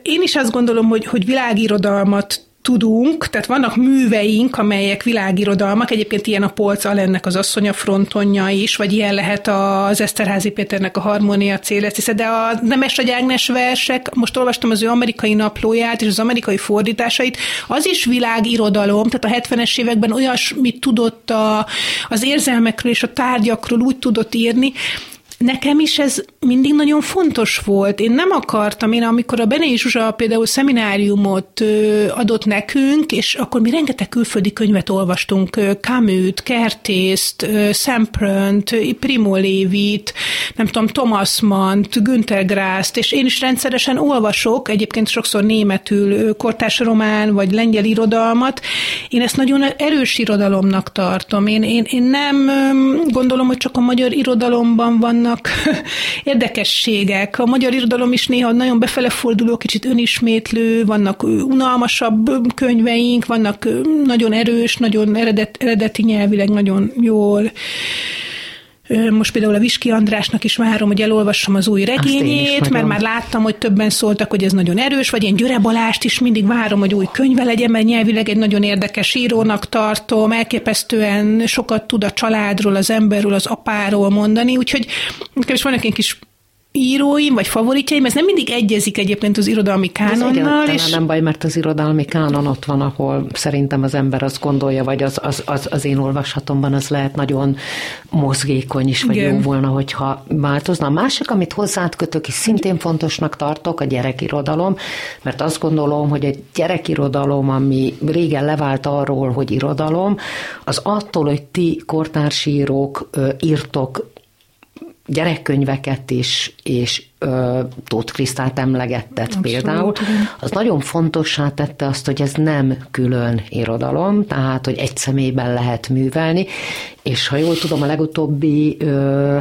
én 0.03 0.23
is 0.23 0.37
azt 0.37 0.51
gondolom, 0.51 0.89
hogy, 0.89 1.05
hogy 1.05 1.25
világirodalmat 1.25 2.41
tudunk, 2.65 3.29
tehát 3.29 3.47
vannak 3.47 3.77
műveink, 3.77 4.59
amelyek 4.59 5.03
világirodalmak, 5.03 5.91
egyébként 5.91 6.27
ilyen 6.27 6.43
a 6.43 6.49
Polc 6.49 6.85
Alennek 6.85 7.27
az 7.27 7.37
asszonya 7.37 7.73
frontonja 7.73 8.49
is, 8.49 8.77
vagy 8.77 8.93
ilyen 8.93 9.15
lehet 9.15 9.49
az 9.49 10.01
Eszterházi 10.01 10.51
Péternek 10.51 10.97
a 10.97 11.01
Harmónia 11.01 11.59
célesztisze, 11.59 12.13
de 12.13 12.25
a 12.25 12.59
Nemes 12.63 12.97
vagy 12.97 13.11
Ágnes 13.11 13.49
versek, 13.49 14.15
most 14.15 14.37
olvastam 14.37 14.71
az 14.71 14.83
ő 14.83 14.89
amerikai 14.89 15.35
naplóját 15.35 16.03
és 16.03 16.09
az 16.09 16.19
amerikai 16.19 16.57
fordításait, 16.57 17.37
az 17.67 17.87
is 17.87 18.05
világirodalom, 18.05 19.09
tehát 19.09 19.49
a 19.49 19.55
70-es 19.55 19.79
években 19.79 20.13
olyasmit 20.13 20.81
tudott 20.81 21.31
a, 21.31 21.67
az 22.09 22.25
érzelmekről 22.25 22.93
és 22.93 23.03
a 23.03 23.13
tárgyakról 23.13 23.81
úgy 23.81 23.97
tudott 23.97 24.35
írni, 24.35 24.73
Nekem 25.45 25.81
is 25.81 25.99
ez 25.99 26.23
mindig 26.41 26.75
nagyon 26.75 27.01
fontos 27.01 27.59
volt. 27.65 28.01
Én 28.01 28.11
nem 28.11 28.29
akartam, 28.31 28.93
én 28.93 29.03
amikor 29.03 29.41
a 29.41 29.47
Bené 29.47 29.75
Zsuzsa 29.75 30.11
például 30.11 30.47
szemináriumot 30.47 31.65
adott 32.15 32.45
nekünk, 32.45 33.13
és 33.13 33.35
akkor 33.35 33.61
mi 33.61 33.71
rengeteg 33.71 34.09
külföldi 34.09 34.53
könyvet 34.53 34.91
olvastunk, 34.91 35.61
Camus-t, 35.81 36.43
Kertészt, 36.43 37.47
Semprönt, 37.73 38.77
Primo 39.01 39.37
Lévit, 39.37 40.15
nem 40.55 40.67
tudom, 40.67 40.87
Thomas 40.87 41.41
Mann-t, 41.41 42.03
Günther 42.03 42.45
Grászt, 42.45 42.97
és 42.97 43.13
én 43.13 43.25
is 43.25 43.41
rendszeresen 43.41 43.99
olvasok, 43.99 44.69
egyébként 44.69 45.09
sokszor 45.09 45.45
németül 45.45 46.37
kortárs 46.37 46.79
román, 46.79 47.35
vagy 47.35 47.53
lengyel 47.53 47.85
irodalmat. 47.85 48.61
Én 49.09 49.23
ezt 49.23 49.37
nagyon 49.37 49.63
erős 49.63 50.19
irodalomnak 50.19 50.93
tartom. 50.93 51.47
Én, 51.47 51.63
én, 51.63 51.85
én 51.89 52.03
nem 52.03 52.51
gondolom, 53.09 53.47
hogy 53.47 53.57
csak 53.57 53.77
a 53.77 53.81
magyar 53.81 54.13
irodalomban 54.13 54.99
vannak 54.99 55.33
vannak 55.35 55.49
érdekességek. 56.33 57.39
A 57.39 57.47
magyar 57.47 57.73
irodalom 57.73 58.13
is 58.13 58.27
néha 58.27 58.53
nagyon 58.53 58.79
befele 58.79 59.11
forduló, 59.11 59.57
kicsit 59.57 59.85
önismétlő, 59.85 60.85
vannak 60.85 61.23
unalmasabb 61.23 62.31
könyveink, 62.55 63.27
vannak 63.27 63.69
nagyon 64.05 64.33
erős, 64.33 64.77
nagyon 64.77 65.17
eredet, 65.17 65.57
eredeti 65.61 66.03
nyelvileg 66.03 66.49
nagyon 66.49 66.93
jól 67.01 67.53
most 69.11 69.33
például 69.33 69.55
a 69.55 69.59
Viski 69.59 69.91
Andrásnak 69.91 70.45
is 70.45 70.57
várom, 70.57 70.89
hogy 70.89 71.03
elolvassam 71.03 71.55
az 71.55 71.69
új 71.69 71.85
regényét, 71.85 72.71
mert 72.71 72.87
már 72.87 73.01
láttam, 73.01 73.43
hogy 73.43 73.57
többen 73.57 73.91
szóltak, 73.91 74.31
hogy 74.31 74.45
ez 74.45 74.53
nagyon 74.53 74.79
erős, 74.79 75.11
vagy 75.11 75.23
én 75.23 75.37
Györe 75.37 75.59
Balást 75.59 76.05
is 76.05 76.19
mindig 76.19 76.47
várom, 76.47 76.79
hogy 76.79 76.95
új 76.95 77.09
könyve 77.13 77.45
legyen, 77.45 77.71
mert 77.71 77.85
nyelvileg 77.85 78.29
egy 78.29 78.37
nagyon 78.37 78.63
érdekes 78.63 79.15
írónak 79.15 79.69
tartom, 79.69 80.33
elképesztően 80.33 81.47
sokat 81.47 81.87
tud 81.87 82.05
a 82.05 82.11
családról, 82.11 82.75
az 82.75 82.91
emberről, 82.91 83.35
az 83.35 83.47
apáról 83.47 84.11
mondani, 84.11 84.57
úgyhogy 84.57 84.87
nekem 85.33 85.55
is 85.55 85.63
vannak 85.63 85.85
egy 85.85 85.95
kis 85.95 86.19
íróim, 86.79 87.35
vagy 87.35 87.47
favoritjaim, 87.47 88.05
ez 88.05 88.15
nem 88.15 88.25
mindig 88.25 88.51
egyezik 88.51 88.99
egyébként 88.99 89.39
az 89.39 89.47
irodalmi 89.47 89.93
kánonnal. 89.93 90.69
Ez 90.69 90.73
és... 90.73 90.91
nem 90.91 91.07
baj, 91.07 91.21
mert 91.21 91.45
az 91.45 91.57
irodalmi 91.57 92.05
kánon 92.05 92.47
ott 92.47 92.65
van, 92.65 92.81
ahol 92.81 93.27
szerintem 93.33 93.83
az 93.83 93.95
ember 93.95 94.23
azt 94.23 94.41
gondolja, 94.41 94.85
vagy 94.85 95.03
az, 95.03 95.19
az, 95.23 95.43
az, 95.47 95.69
az 95.71 95.85
én 95.85 95.97
olvasatomban 95.97 96.73
az 96.75 96.89
lehet 96.89 97.17
nagyon 97.17 97.57
mozgékony 98.11 98.89
is, 98.89 99.03
vagy 99.03 99.17
Igen. 99.17 99.35
jó 99.35 99.41
volna, 99.41 99.69
hogyha 99.69 100.25
változna. 100.29 100.87
A 100.87 100.91
másik, 100.91 101.31
amit 101.31 101.53
hozzád 101.53 101.97
kötök, 101.97 102.29
és 102.29 102.35
szintén 102.35 102.79
fontosnak 102.79 103.37
tartok, 103.37 103.81
a 103.81 103.85
gyerekirodalom, 103.85 104.77
mert 105.23 105.41
azt 105.41 105.61
gondolom, 105.61 106.09
hogy 106.09 106.25
egy 106.25 106.43
gyerekirodalom, 106.55 107.51
ami 107.51 107.95
régen 108.07 108.45
levált 108.45 108.87
arról, 108.87 109.31
hogy 109.31 109.51
irodalom, 109.51 110.17
az 110.65 110.81
attól, 110.83 111.25
hogy 111.25 111.43
ti 111.43 111.83
kortársírók 111.87 113.11
írtok 113.41 114.13
gyerekkönyveket 115.07 116.11
is, 116.11 116.55
és 116.63 117.03
ö, 117.19 117.61
Tóth 117.87 118.13
Krisztát 118.13 118.59
emlegettet 118.59 119.27
Abszolút, 119.27 119.43
például, 119.43 119.93
az 120.41 120.51
nagyon 120.51 120.81
fontossá 120.81 121.49
tette 121.49 121.87
azt, 121.87 122.07
hogy 122.07 122.23
ez 122.23 122.33
nem 122.33 122.77
külön 122.91 123.43
irodalom, 123.49 124.27
tehát, 124.27 124.65
hogy 124.65 124.79
egy 124.79 124.97
személyben 124.97 125.53
lehet 125.53 125.89
művelni, 125.89 126.47
és 127.03 127.29
ha 127.29 127.37
jól 127.37 127.59
tudom, 127.59 127.83
a 127.83 127.87
legutóbbi 127.87 128.77
ö, 128.81 129.39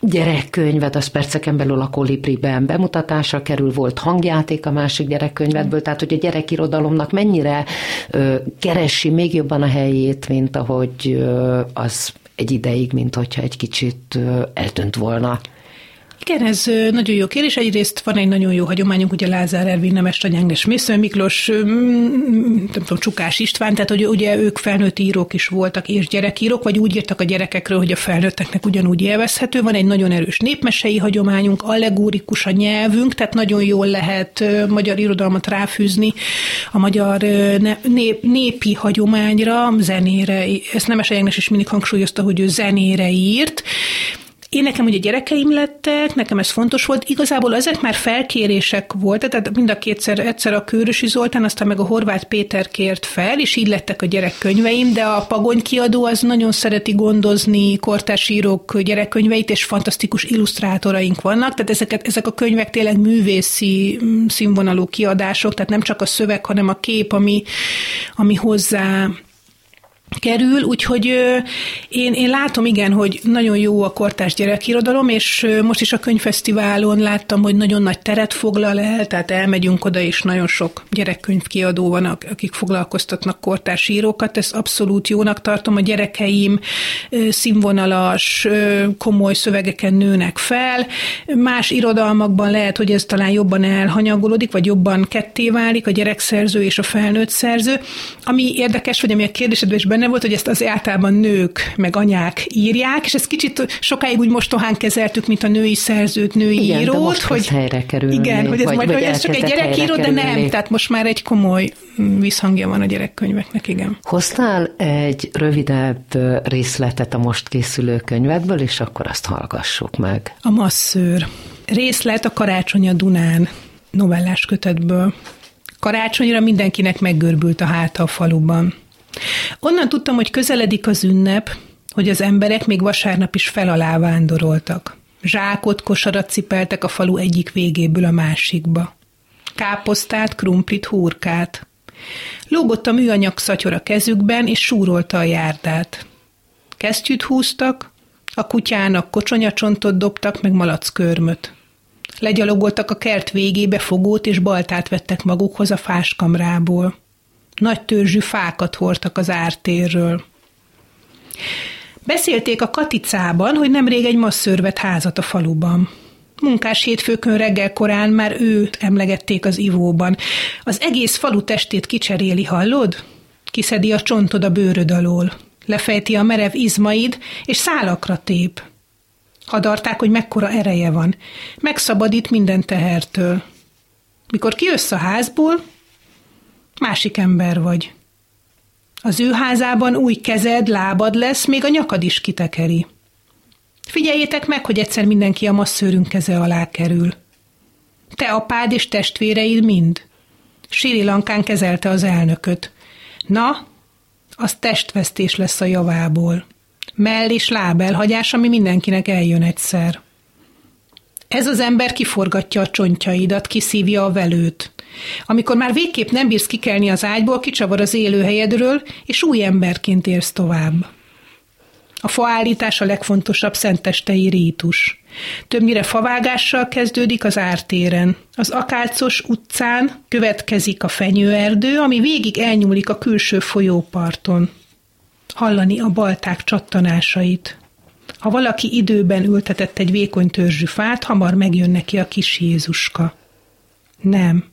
gyerekkönyvet, 0.00 0.96
az 0.96 1.06
perceken 1.06 1.56
belül 1.56 1.80
a 1.80 1.88
Kolibriben 1.88 2.66
bemutatásra 2.66 3.42
kerül, 3.42 3.72
volt 3.72 3.98
hangjáték 3.98 4.66
a 4.66 4.70
másik 4.70 5.08
gyerekkönyvetből, 5.08 5.82
tehát 5.82 6.00
hogy 6.00 6.12
a 6.12 6.18
gyerekirodalomnak 6.18 7.10
mennyire 7.10 7.64
ö, 8.10 8.34
keresi 8.58 9.10
még 9.10 9.34
jobban 9.34 9.62
a 9.62 9.68
helyét, 9.68 10.28
mint 10.28 10.56
ahogy 10.56 11.12
ö, 11.12 11.60
az 11.74 12.12
egy 12.36 12.50
ideig, 12.50 12.92
mint 12.92 13.14
hogyha 13.14 13.42
egy 13.42 13.56
kicsit 13.56 14.18
eltönt 14.54 14.96
volna. 14.96 15.40
Igen, 16.20 16.46
ez 16.46 16.64
nagyon 16.90 17.16
jó 17.16 17.26
kérdés. 17.26 17.56
Egyrészt 17.56 18.00
van 18.00 18.16
egy 18.16 18.28
nagyon 18.28 18.52
jó 18.52 18.64
hagyományunk, 18.64 19.12
ugye 19.12 19.26
Lázár 19.26 19.66
Ervin, 19.66 19.92
Nemes 19.92 20.26
és 20.48 20.64
Mésző 20.64 20.96
Miklós, 20.96 21.46
nem 21.46 22.68
tudom, 22.72 22.98
Csukás 22.98 23.38
István, 23.38 23.74
tehát 23.74 23.90
hogy 23.90 24.06
ugye 24.06 24.36
ők 24.36 24.58
felnőtt 24.58 24.98
írók 24.98 25.34
is 25.34 25.46
voltak, 25.46 25.88
és 25.88 26.08
gyerekírók, 26.08 26.62
vagy 26.62 26.78
úgy 26.78 26.96
írtak 26.96 27.20
a 27.20 27.24
gyerekekről, 27.24 27.78
hogy 27.78 27.92
a 27.92 27.96
felnőtteknek 27.96 28.66
ugyanúgy 28.66 29.02
élvezhető. 29.02 29.62
Van 29.62 29.74
egy 29.74 29.84
nagyon 29.84 30.10
erős 30.10 30.38
népmesei 30.38 30.98
hagyományunk, 30.98 31.62
allegórikus 31.62 32.46
a 32.46 32.50
nyelvünk, 32.50 33.14
tehát 33.14 33.34
nagyon 33.34 33.62
jól 33.62 33.86
lehet 33.86 34.44
magyar 34.68 34.98
irodalmat 34.98 35.46
ráfűzni 35.46 36.12
a 36.72 36.78
magyar 36.78 37.20
nép, 37.82 38.22
népi 38.22 38.72
hagyományra, 38.72 39.70
zenére. 39.78 40.44
Ezt 40.72 40.86
Nemes 40.86 41.10
János 41.10 41.36
is 41.36 41.48
mindig 41.48 41.68
hangsúlyozta, 41.68 42.22
hogy 42.22 42.40
ő 42.40 42.48
zenére 42.48 43.10
írt, 43.10 43.62
én 44.48 44.62
nekem 44.62 44.86
ugye 44.86 44.98
gyerekeim 44.98 45.52
lettek, 45.52 46.14
nekem 46.14 46.38
ez 46.38 46.50
fontos 46.50 46.84
volt. 46.84 47.08
Igazából 47.08 47.54
ezek 47.54 47.80
már 47.80 47.94
felkérések 47.94 48.92
voltak, 48.92 49.30
tehát 49.30 49.56
mind 49.56 49.70
a 49.70 49.78
kétszer, 49.78 50.18
egyszer 50.18 50.52
a 50.52 50.64
Kőrösi 50.64 51.06
Zoltán, 51.06 51.44
aztán 51.44 51.68
meg 51.68 51.80
a 51.80 51.84
Horváth 51.84 52.24
Péter 52.24 52.68
kért 52.68 53.06
fel, 53.06 53.40
és 53.40 53.56
így 53.56 53.66
lettek 53.66 54.02
a 54.02 54.06
gyerekkönyveim, 54.06 54.92
de 54.92 55.02
a 55.02 55.26
Pagony 55.26 55.62
kiadó 55.62 56.04
az 56.04 56.20
nagyon 56.20 56.52
szereti 56.52 56.92
gondozni 56.92 57.76
kortárs 57.76 58.28
írók 58.28 58.80
gyerekkönyveit, 58.80 59.50
és 59.50 59.64
fantasztikus 59.64 60.24
illusztrátoraink 60.24 61.20
vannak, 61.20 61.54
tehát 61.54 61.70
ezeket, 61.70 62.06
ezek 62.06 62.26
a 62.26 62.32
könyvek 62.32 62.70
tényleg 62.70 62.98
művészi 62.98 63.98
mm, 64.04 64.26
színvonalú 64.26 64.86
kiadások, 64.86 65.54
tehát 65.54 65.70
nem 65.70 65.80
csak 65.80 66.00
a 66.00 66.06
szöveg, 66.06 66.46
hanem 66.46 66.68
a 66.68 66.74
kép, 66.74 67.12
ami, 67.12 67.42
ami 68.14 68.34
hozzá 68.34 69.08
kerül, 70.08 70.62
úgyhogy 70.62 71.04
én, 71.88 72.12
én 72.12 72.28
látom, 72.28 72.66
igen, 72.66 72.92
hogy 72.92 73.20
nagyon 73.22 73.56
jó 73.56 73.82
a 73.82 73.92
kortás 73.92 74.34
gyerekirodalom, 74.34 75.08
és 75.08 75.46
most 75.62 75.80
is 75.80 75.92
a 75.92 75.98
könyvfesztiválon 75.98 76.98
láttam, 76.98 77.42
hogy 77.42 77.56
nagyon 77.56 77.82
nagy 77.82 77.98
teret 77.98 78.32
foglal 78.32 78.80
el, 78.80 79.06
tehát 79.06 79.30
elmegyünk 79.30 79.84
oda, 79.84 80.00
és 80.00 80.22
nagyon 80.22 80.46
sok 80.46 80.84
gyerekkönyvkiadó 80.90 81.88
van, 81.88 82.04
akik 82.04 82.52
foglalkoztatnak 82.52 83.40
kortárs 83.40 83.88
írókat, 83.88 84.36
ezt 84.36 84.54
abszolút 84.54 85.08
jónak 85.08 85.40
tartom, 85.40 85.76
a 85.76 85.80
gyerekeim 85.80 86.60
színvonalas, 87.30 88.48
komoly 88.98 89.34
szövegeken 89.34 89.94
nőnek 89.94 90.38
fel, 90.38 90.86
más 91.26 91.70
irodalmakban 91.70 92.50
lehet, 92.50 92.76
hogy 92.76 92.92
ez 92.92 93.04
talán 93.04 93.30
jobban 93.30 93.64
elhanyagolódik, 93.64 94.52
vagy 94.52 94.66
jobban 94.66 95.06
ketté 95.08 95.50
válik 95.50 95.86
a 95.86 95.90
gyerekszerző 95.90 96.62
és 96.62 96.78
a 96.78 96.82
felnőtt 96.82 97.30
szerző. 97.30 97.80
Ami 98.24 98.54
érdekes, 98.54 99.00
vagy 99.00 99.12
ami 99.12 99.24
a 99.24 99.30
kérdésedben 99.30 99.76
is 99.76 99.84
benne 99.96 100.08
volt, 100.08 100.22
hogy 100.22 100.32
ezt 100.32 100.48
az 100.48 100.64
általában 100.64 101.14
nők, 101.14 101.72
meg 101.76 101.96
anyák 101.96 102.46
írják, 102.48 103.04
és 103.04 103.14
ezt 103.14 103.26
kicsit 103.26 103.78
sokáig 103.80 104.18
úgy 104.18 104.28
mostohán 104.28 104.74
kezeltük, 104.74 105.26
mint 105.26 105.42
a 105.42 105.48
női 105.48 105.74
szerzőt, 105.74 106.34
női 106.34 106.64
igen, 106.64 106.80
írót. 106.80 107.00
most 107.00 107.22
hogy 107.22 107.46
helyre 107.46 107.86
kerül. 107.86 108.10
Igen, 108.10 108.46
hogy 108.46 108.58
ez, 108.60 108.64
vagy, 108.64 108.76
majd, 108.76 108.92
hogy 108.92 109.02
ez 109.02 109.20
csak 109.20 109.34
egy 109.34 109.44
gyerekíró, 109.44 109.96
de 109.96 110.10
nem, 110.10 110.48
tehát 110.48 110.70
most 110.70 110.88
már 110.88 111.06
egy 111.06 111.22
komoly 111.22 111.68
visszhangja 112.18 112.68
van 112.68 112.80
a 112.80 112.84
gyerekkönyveknek, 112.84 113.68
igen. 113.68 113.98
Hoztál 114.02 114.74
egy 114.76 115.30
rövidebb 115.32 116.04
részletet 116.44 117.14
a 117.14 117.18
most 117.18 117.48
készülő 117.48 117.96
könyvedből, 118.04 118.60
és 118.60 118.80
akkor 118.80 119.06
azt 119.06 119.26
hallgassuk 119.26 119.96
meg. 119.96 120.34
A 120.40 120.50
masszőr. 120.50 121.26
Részlet 121.66 122.24
a 122.24 122.32
Karácsony 122.32 122.88
a 122.88 122.92
Dunán 122.92 123.48
novellás 123.90 124.44
kötetből. 124.44 125.14
Karácsonyra 125.80 126.40
mindenkinek 126.40 127.00
meggörbült 127.00 127.60
a 127.60 127.64
háta 127.64 128.02
a 128.02 128.06
faluban. 128.06 128.74
Onnan 129.60 129.88
tudtam, 129.88 130.14
hogy 130.14 130.30
közeledik 130.30 130.86
az 130.86 131.04
ünnep, 131.04 131.50
hogy 131.90 132.08
az 132.08 132.20
emberek 132.20 132.66
még 132.66 132.80
vasárnap 132.80 133.34
is 133.34 133.48
fel 133.48 133.68
alá 133.68 133.98
vándoroltak. 133.98 134.96
Zsákot, 135.22 135.82
kosarat 135.82 136.30
cipeltek 136.30 136.84
a 136.84 136.88
falu 136.88 137.16
egyik 137.16 137.52
végéből 137.52 138.04
a 138.04 138.10
másikba. 138.10 138.96
Káposztát, 139.54 140.34
krumplit, 140.34 140.86
hurkát. 140.86 141.66
Lógott 142.48 142.86
a 142.86 142.92
műanyag 142.92 143.38
szatyor 143.38 143.72
a 143.72 143.82
kezükben, 143.82 144.46
és 144.46 144.60
súrolta 144.60 145.18
a 145.18 145.22
járdát. 145.22 146.06
Kesztyűt 146.76 147.22
húztak, 147.22 147.92
a 148.34 148.46
kutyának 148.46 149.10
kocsonyacsontot 149.10 149.98
dobtak, 149.98 150.42
meg 150.42 150.52
malackörmöt. 150.52 151.52
Legyalogoltak 152.18 152.90
a 152.90 152.96
kert 152.96 153.30
végébe 153.30 153.78
fogót, 153.78 154.26
és 154.26 154.38
baltát 154.38 154.88
vettek 154.88 155.22
magukhoz 155.22 155.70
a 155.70 155.76
fáskamrából 155.76 156.94
nagy 157.60 157.82
törzsű 157.82 158.18
fákat 158.18 158.74
hordtak 158.74 159.18
az 159.18 159.30
ártérről. 159.30 160.24
Beszélték 162.04 162.62
a 162.62 162.70
Katicában, 162.70 163.54
hogy 163.54 163.70
nemrég 163.70 164.04
egy 164.04 164.16
masször 164.16 164.60
vett 164.60 164.78
házat 164.78 165.18
a 165.18 165.22
faluban. 165.22 165.88
Munkás 166.42 166.82
hétfőkön 166.82 167.36
reggel 167.36 167.72
korán 167.72 168.10
már 168.10 168.40
őt 168.40 168.76
emlegették 168.80 169.46
az 169.46 169.58
ivóban. 169.58 170.16
Az 170.62 170.80
egész 170.80 171.16
falu 171.16 171.44
testét 171.44 171.86
kicseréli, 171.86 172.44
hallod? 172.44 173.04
Kiszedi 173.44 173.92
a 173.92 174.00
csontod 174.00 174.44
a 174.44 174.50
bőröd 174.50 174.90
alól. 174.90 175.32
Lefejti 175.66 176.14
a 176.14 176.22
merev 176.22 176.54
izmaid, 176.54 177.18
és 177.44 177.56
szálakra 177.56 178.20
tép. 178.24 178.62
Hadarták, 179.46 179.98
hogy 179.98 180.10
mekkora 180.10 180.50
ereje 180.50 180.90
van. 180.90 181.14
Megszabadít 181.60 182.30
minden 182.30 182.60
tehertől. 182.60 183.42
Mikor 184.32 184.54
kijössz 184.54 184.92
a 184.92 184.96
házból, 184.96 185.62
Másik 186.80 187.16
ember 187.16 187.62
vagy. 187.62 187.92
Az 189.02 189.20
ő 189.20 189.32
házában 189.32 189.96
új 189.96 190.14
kezed, 190.14 190.68
lábad 190.68 191.14
lesz, 191.14 191.46
még 191.46 191.64
a 191.64 191.68
nyakad 191.68 192.02
is 192.02 192.20
kitekeri. 192.20 192.86
Figyeljétek 193.86 194.46
meg, 194.46 194.66
hogy 194.66 194.78
egyszer 194.78 195.04
mindenki 195.04 195.46
a 195.46 195.52
masszőrünk 195.52 196.08
keze 196.08 196.40
alá 196.40 196.70
kerül. 196.70 197.14
Te 198.14 198.24
apád 198.24 198.72
és 198.72 198.88
testvéreid 198.88 199.64
mind. 199.64 200.02
Siri 200.68 201.04
Lankán 201.04 201.42
kezelte 201.42 201.88
az 201.88 202.02
elnököt. 202.02 202.72
Na, 203.26 203.66
az 204.36 204.54
testvesztés 204.54 205.36
lesz 205.36 205.60
a 205.60 205.64
javából. 205.64 206.46
Mell 206.94 207.28
és 207.28 207.48
láb 207.48 207.80
elhagyás, 207.80 208.32
ami 208.32 208.48
mindenkinek 208.48 209.08
eljön 209.08 209.42
egyszer. 209.42 210.00
Ez 211.28 211.46
az 211.46 211.60
ember 211.60 211.92
kiforgatja 211.92 212.60
a 212.60 212.70
csontjaidat, 212.70 213.46
kiszívja 213.46 214.04
a 214.04 214.12
velőt. 214.12 214.72
Amikor 215.26 215.56
már 215.56 215.72
végképp 215.72 216.10
nem 216.10 216.28
bírsz 216.28 216.46
kikelni 216.46 216.88
az 216.88 217.04
ágyból, 217.04 217.40
kicsavar 217.40 217.80
az 217.80 217.94
élőhelyedről, 217.94 218.82
és 219.04 219.22
új 219.22 219.44
emberként 219.44 220.06
érsz 220.06 220.32
tovább. 220.32 220.86
A 222.00 222.08
faállítás 222.08 222.80
a 222.80 222.84
legfontosabb 222.84 223.54
szentestei 223.54 224.28
rítus. 224.28 225.02
Többnyire 225.48 225.82
favágással 225.82 226.68
kezdődik 226.68 227.24
az 227.24 227.38
ártéren. 227.38 228.16
Az 228.34 228.50
Akácos 228.50 229.20
utcán 229.20 229.90
következik 230.08 230.82
a 230.82 230.88
fenyőerdő, 230.88 231.78
ami 231.78 232.00
végig 232.00 232.38
elnyúlik 232.38 232.88
a 232.88 232.98
külső 232.98 233.38
folyóparton. 233.38 234.50
Hallani 235.34 235.80
a 235.80 235.88
balták 235.88 236.44
csattanásait. 236.44 237.58
Ha 238.18 238.30
valaki 238.30 238.76
időben 238.76 239.24
ültetett 239.24 239.78
egy 239.78 239.90
vékony 239.90 240.28
törzsű 240.28 240.64
fát, 240.64 241.04
hamar 241.04 241.34
megjön 241.34 241.70
neki 241.70 241.98
a 241.98 242.08
kis 242.08 242.40
Jézuska. 242.40 243.14
Nem. 244.00 244.44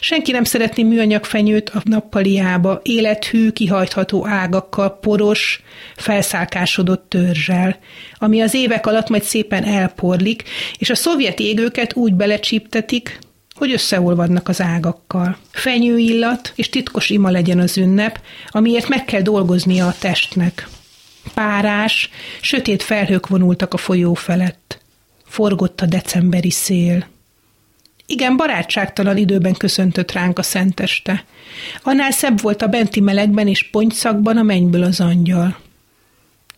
Senki 0.00 0.32
nem 0.32 0.44
szeretné 0.44 0.82
műanyag 0.82 1.24
fenyőt 1.24 1.68
a 1.68 1.82
nappaliába, 1.84 2.80
élethű, 2.82 3.50
kihajtható 3.50 4.26
ágakkal, 4.26 4.98
poros, 4.98 5.62
felszálkásodott 5.96 7.08
törzsel, 7.08 7.78
ami 8.14 8.40
az 8.40 8.54
évek 8.54 8.86
alatt 8.86 9.08
majd 9.08 9.22
szépen 9.22 9.64
elporlik, 9.64 10.42
és 10.78 10.90
a 10.90 10.94
szovjet 10.94 11.40
égőket 11.40 11.94
úgy 11.94 12.14
belecsíptetik, 12.14 13.18
hogy 13.54 13.72
összeolvadnak 13.72 14.48
az 14.48 14.60
ágakkal. 14.60 15.36
Fenyőillat 15.50 16.52
és 16.54 16.68
titkos 16.68 17.10
ima 17.10 17.30
legyen 17.30 17.58
az 17.58 17.76
ünnep, 17.76 18.20
amiért 18.48 18.88
meg 18.88 19.04
kell 19.04 19.22
dolgoznia 19.22 19.86
a 19.86 19.94
testnek. 19.98 20.68
Párás, 21.34 22.10
sötét 22.40 22.82
felhők 22.82 23.28
vonultak 23.28 23.74
a 23.74 23.76
folyó 23.76 24.14
felett. 24.14 24.80
Forgott 25.24 25.80
a 25.80 25.86
decemberi 25.86 26.50
szél. 26.50 27.06
Igen, 28.06 28.36
barátságtalan 28.36 29.16
időben 29.16 29.54
köszöntött 29.54 30.12
ránk 30.12 30.38
a 30.38 30.42
szenteste. 30.42 31.24
Annál 31.82 32.10
szebb 32.10 32.40
volt 32.40 32.62
a 32.62 32.66
benti 32.66 33.00
melegben 33.00 33.48
és 33.48 33.70
pontyszakban 33.70 34.36
a 34.36 34.42
mennyből 34.42 34.82
az 34.82 35.00
angyal. 35.00 35.56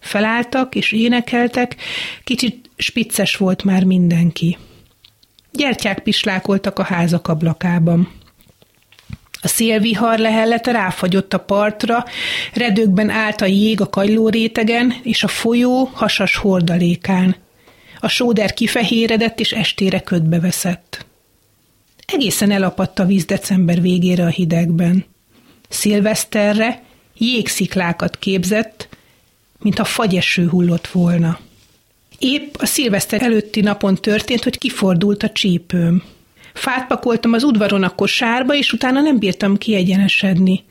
Felálltak 0.01 0.75
és 0.75 0.93
énekeltek, 0.93 1.77
kicsit 2.25 2.71
spicces 2.77 3.37
volt 3.37 3.65
már 3.65 3.85
mindenki. 3.85 4.59
Gyertyák 5.53 6.03
pislákoltak 6.03 6.79
a 6.79 6.83
házak 6.83 7.29
ablakában. 7.29 8.13
A 9.43 9.49
szélvihar 9.49 10.19
lehellete 10.19 10.73
ráfagyott 10.73 11.35
a 11.35 11.39
partra, 11.39 12.05
redőkben 12.55 13.11
állt 13.11 13.41
a 13.41 13.47
jég 13.47 13.81
a 13.81 13.89
kagyló 13.89 14.29
rétegen, 14.29 14.95
és 15.03 15.23
a 15.23 15.29
folyó 15.29 15.91
hasas 15.95 16.37
hordalékán. 16.37 17.37
A 18.01 18.09
sóder 18.09 18.55
kifehéredett, 18.55 19.41
és 19.41 19.53
estére 19.53 20.01
ködbe 20.01 20.41
veszett. 20.41 21.07
Egészen 22.13 22.51
elapadt 22.51 22.99
a 22.99 23.05
víz 23.05 23.25
december 23.25 23.81
végére 23.81 24.25
a 24.25 24.29
hidegben. 24.29 25.05
Szilveszterre 25.69 26.83
jégsziklákat 27.19 28.19
képzett, 28.19 28.89
mintha 29.59 29.85
fagyeső 29.85 30.49
hullott 30.49 30.87
volna. 30.87 31.39
Épp 32.19 32.55
a 32.59 32.67
szilveszter 32.67 33.23
előtti 33.23 33.61
napon 33.61 33.95
történt, 33.95 34.43
hogy 34.43 34.59
kifordult 34.59 35.23
a 35.23 35.31
csípőm. 35.31 36.03
Fát 36.55 36.87
pakoltam 36.87 37.33
az 37.33 37.43
udvaron 37.43 37.83
a 37.83 37.95
kosárba, 37.95 38.55
és 38.55 38.73
utána 38.73 39.01
nem 39.01 39.19
bírtam 39.19 39.57
kiegyenesedni. 39.57 40.65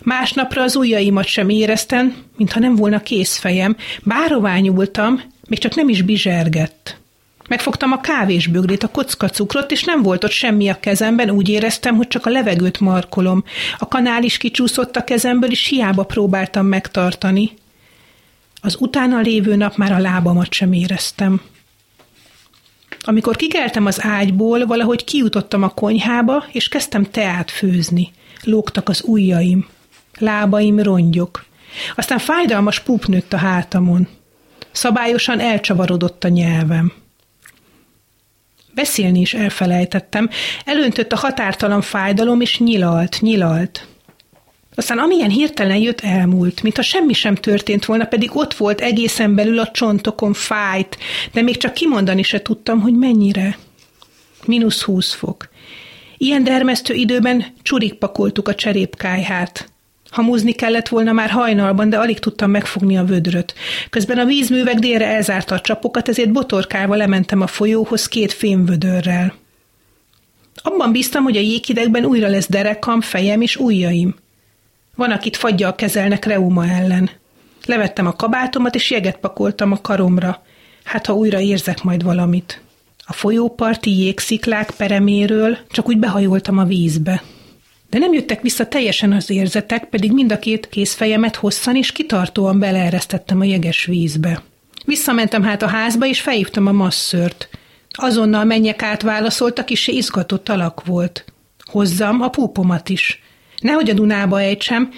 Másnapra 0.00 0.62
az 0.62 0.76
ujjaimat 0.76 1.26
sem 1.26 1.48
éreztem, 1.48 2.16
mintha 2.36 2.60
nem 2.60 2.76
volna 2.76 3.02
készfejem. 3.02 3.76
Bárová 4.02 4.58
nyúltam, 4.58 5.22
még 5.48 5.58
csak 5.58 5.74
nem 5.74 5.88
is 5.88 6.02
bizsergett. 6.02 7.00
Megfogtam 7.48 7.92
a 7.92 8.00
kávésbögrét, 8.00 8.82
a 8.82 8.88
kocka 8.88 9.28
cukrot, 9.28 9.70
és 9.70 9.84
nem 9.84 10.02
volt 10.02 10.24
ott 10.24 10.30
semmi 10.30 10.68
a 10.68 10.80
kezemben, 10.80 11.30
úgy 11.30 11.48
éreztem, 11.48 11.96
hogy 11.96 12.08
csak 12.08 12.26
a 12.26 12.30
levegőt 12.30 12.80
markolom. 12.80 13.44
A 13.78 13.88
kanál 13.88 14.22
is 14.22 14.36
kicsúszott 14.36 14.96
a 14.96 15.04
kezemből, 15.04 15.50
és 15.50 15.66
hiába 15.66 16.02
próbáltam 16.02 16.66
megtartani. 16.66 17.52
Az 18.60 18.76
utána 18.78 19.20
lévő 19.20 19.56
nap 19.56 19.76
már 19.76 19.92
a 19.92 19.98
lábamat 19.98 20.52
sem 20.52 20.72
éreztem. 20.72 21.40
Amikor 23.00 23.36
kikeltem 23.36 23.86
az 23.86 24.04
ágyból, 24.04 24.66
valahogy 24.66 25.04
kijutottam 25.04 25.62
a 25.62 25.68
konyhába, 25.68 26.44
és 26.52 26.68
kezdtem 26.68 27.10
teát 27.10 27.50
főzni. 27.50 28.10
Lógtak 28.42 28.88
az 28.88 29.02
ujjaim. 29.06 29.66
Lábaim 30.18 30.78
rongyok. 30.78 31.44
Aztán 31.96 32.18
fájdalmas 32.18 32.80
pup 32.80 33.06
nőtt 33.06 33.32
a 33.32 33.36
hátamon. 33.36 34.08
Szabályosan 34.72 35.40
elcsavarodott 35.40 36.24
a 36.24 36.28
nyelvem. 36.28 36.92
Beszélni 38.74 39.20
is 39.20 39.34
elfelejtettem. 39.34 40.30
Elöntött 40.64 41.12
a 41.12 41.16
határtalan 41.16 41.80
fájdalom, 41.80 42.40
és 42.40 42.58
nyilalt, 42.58 43.20
nyilalt. 43.20 43.86
Aztán 44.74 44.98
amilyen 44.98 45.30
hirtelen 45.30 45.76
jött, 45.76 46.00
elmúlt, 46.00 46.62
mintha 46.62 46.82
semmi 46.82 47.12
sem 47.12 47.34
történt 47.34 47.84
volna, 47.84 48.04
pedig 48.04 48.36
ott 48.36 48.54
volt 48.54 48.80
egészen 48.80 49.34
belül 49.34 49.58
a 49.58 49.70
csontokon 49.70 50.32
fájt, 50.32 50.98
de 51.32 51.42
még 51.42 51.56
csak 51.56 51.72
kimondani 51.72 52.22
se 52.22 52.42
tudtam, 52.42 52.80
hogy 52.80 52.94
mennyire. 52.94 53.58
Minusz 54.44 54.82
húsz 54.82 55.12
fok. 55.12 55.48
Ilyen 56.16 56.44
dermesztő 56.44 56.94
időben 56.94 57.44
csurik 57.62 57.94
pakoltuk 57.94 58.48
a 58.48 58.54
cserépkájhát. 58.54 59.71
Hamuzni 60.12 60.52
kellett 60.52 60.88
volna 60.88 61.12
már 61.12 61.30
hajnalban, 61.30 61.90
de 61.90 61.98
alig 61.98 62.18
tudtam 62.18 62.50
megfogni 62.50 62.96
a 62.96 63.04
vödröt. 63.04 63.54
Közben 63.90 64.18
a 64.18 64.24
vízművek 64.24 64.78
délre 64.78 65.06
elzárta 65.06 65.54
a 65.54 65.60
csapokat, 65.60 66.08
ezért 66.08 66.32
botorkálva 66.32 66.94
lementem 66.94 67.40
a 67.40 67.46
folyóhoz 67.46 68.08
két 68.08 68.32
fémvödörrel. 68.32 69.34
Abban 70.62 70.92
bíztam, 70.92 71.22
hogy 71.22 71.36
a 71.36 71.40
jéghidegben 71.40 72.04
újra 72.04 72.28
lesz 72.28 72.48
derekam, 72.48 73.00
fejem 73.00 73.40
és 73.40 73.56
ujjaim. 73.56 74.14
Van, 74.94 75.10
akit 75.10 75.36
fagyjal 75.36 75.74
kezelnek 75.74 76.24
reuma 76.24 76.66
ellen. 76.66 77.10
Levettem 77.66 78.06
a 78.06 78.16
kabátomat, 78.16 78.74
és 78.74 78.90
jeget 78.90 79.16
pakoltam 79.16 79.72
a 79.72 79.80
karomra. 79.80 80.42
Hát, 80.84 81.06
ha 81.06 81.14
újra 81.14 81.40
érzek 81.40 81.82
majd 81.82 82.02
valamit. 82.02 82.60
A 83.06 83.12
folyóparti 83.12 83.98
jégsziklák 83.98 84.70
pereméről 84.70 85.58
csak 85.70 85.88
úgy 85.88 85.98
behajoltam 85.98 86.58
a 86.58 86.64
vízbe. 86.64 87.22
De 87.92 87.98
nem 87.98 88.12
jöttek 88.12 88.42
vissza 88.42 88.66
teljesen 88.66 89.12
az 89.12 89.30
érzetek, 89.30 89.84
pedig 89.84 90.12
mind 90.12 90.32
a 90.32 90.38
két 90.38 90.68
kézfejemet 90.68 91.36
hosszan 91.36 91.76
és 91.76 91.92
kitartóan 91.92 92.58
beleeresztettem 92.58 93.40
a 93.40 93.44
jeges 93.44 93.84
vízbe. 93.84 94.42
Visszamentem 94.84 95.42
hát 95.42 95.62
a 95.62 95.66
házba, 95.66 96.06
és 96.06 96.20
felhívtam 96.20 96.66
a 96.66 96.72
masszört. 96.72 97.48
Azonnal 97.90 98.44
menjek 98.44 98.82
át 98.82 99.02
válaszoltak, 99.02 99.70
és 99.70 99.80
se 99.80 99.92
izgatott 99.92 100.48
alak 100.48 100.84
volt. 100.84 101.24
Hozzam 101.70 102.20
a 102.20 102.28
púpomat 102.28 102.88
is. 102.88 103.22
Nehogy 103.60 103.90
a 103.90 103.94
Dunába 103.94 104.40
ejtsem, 104.40 104.90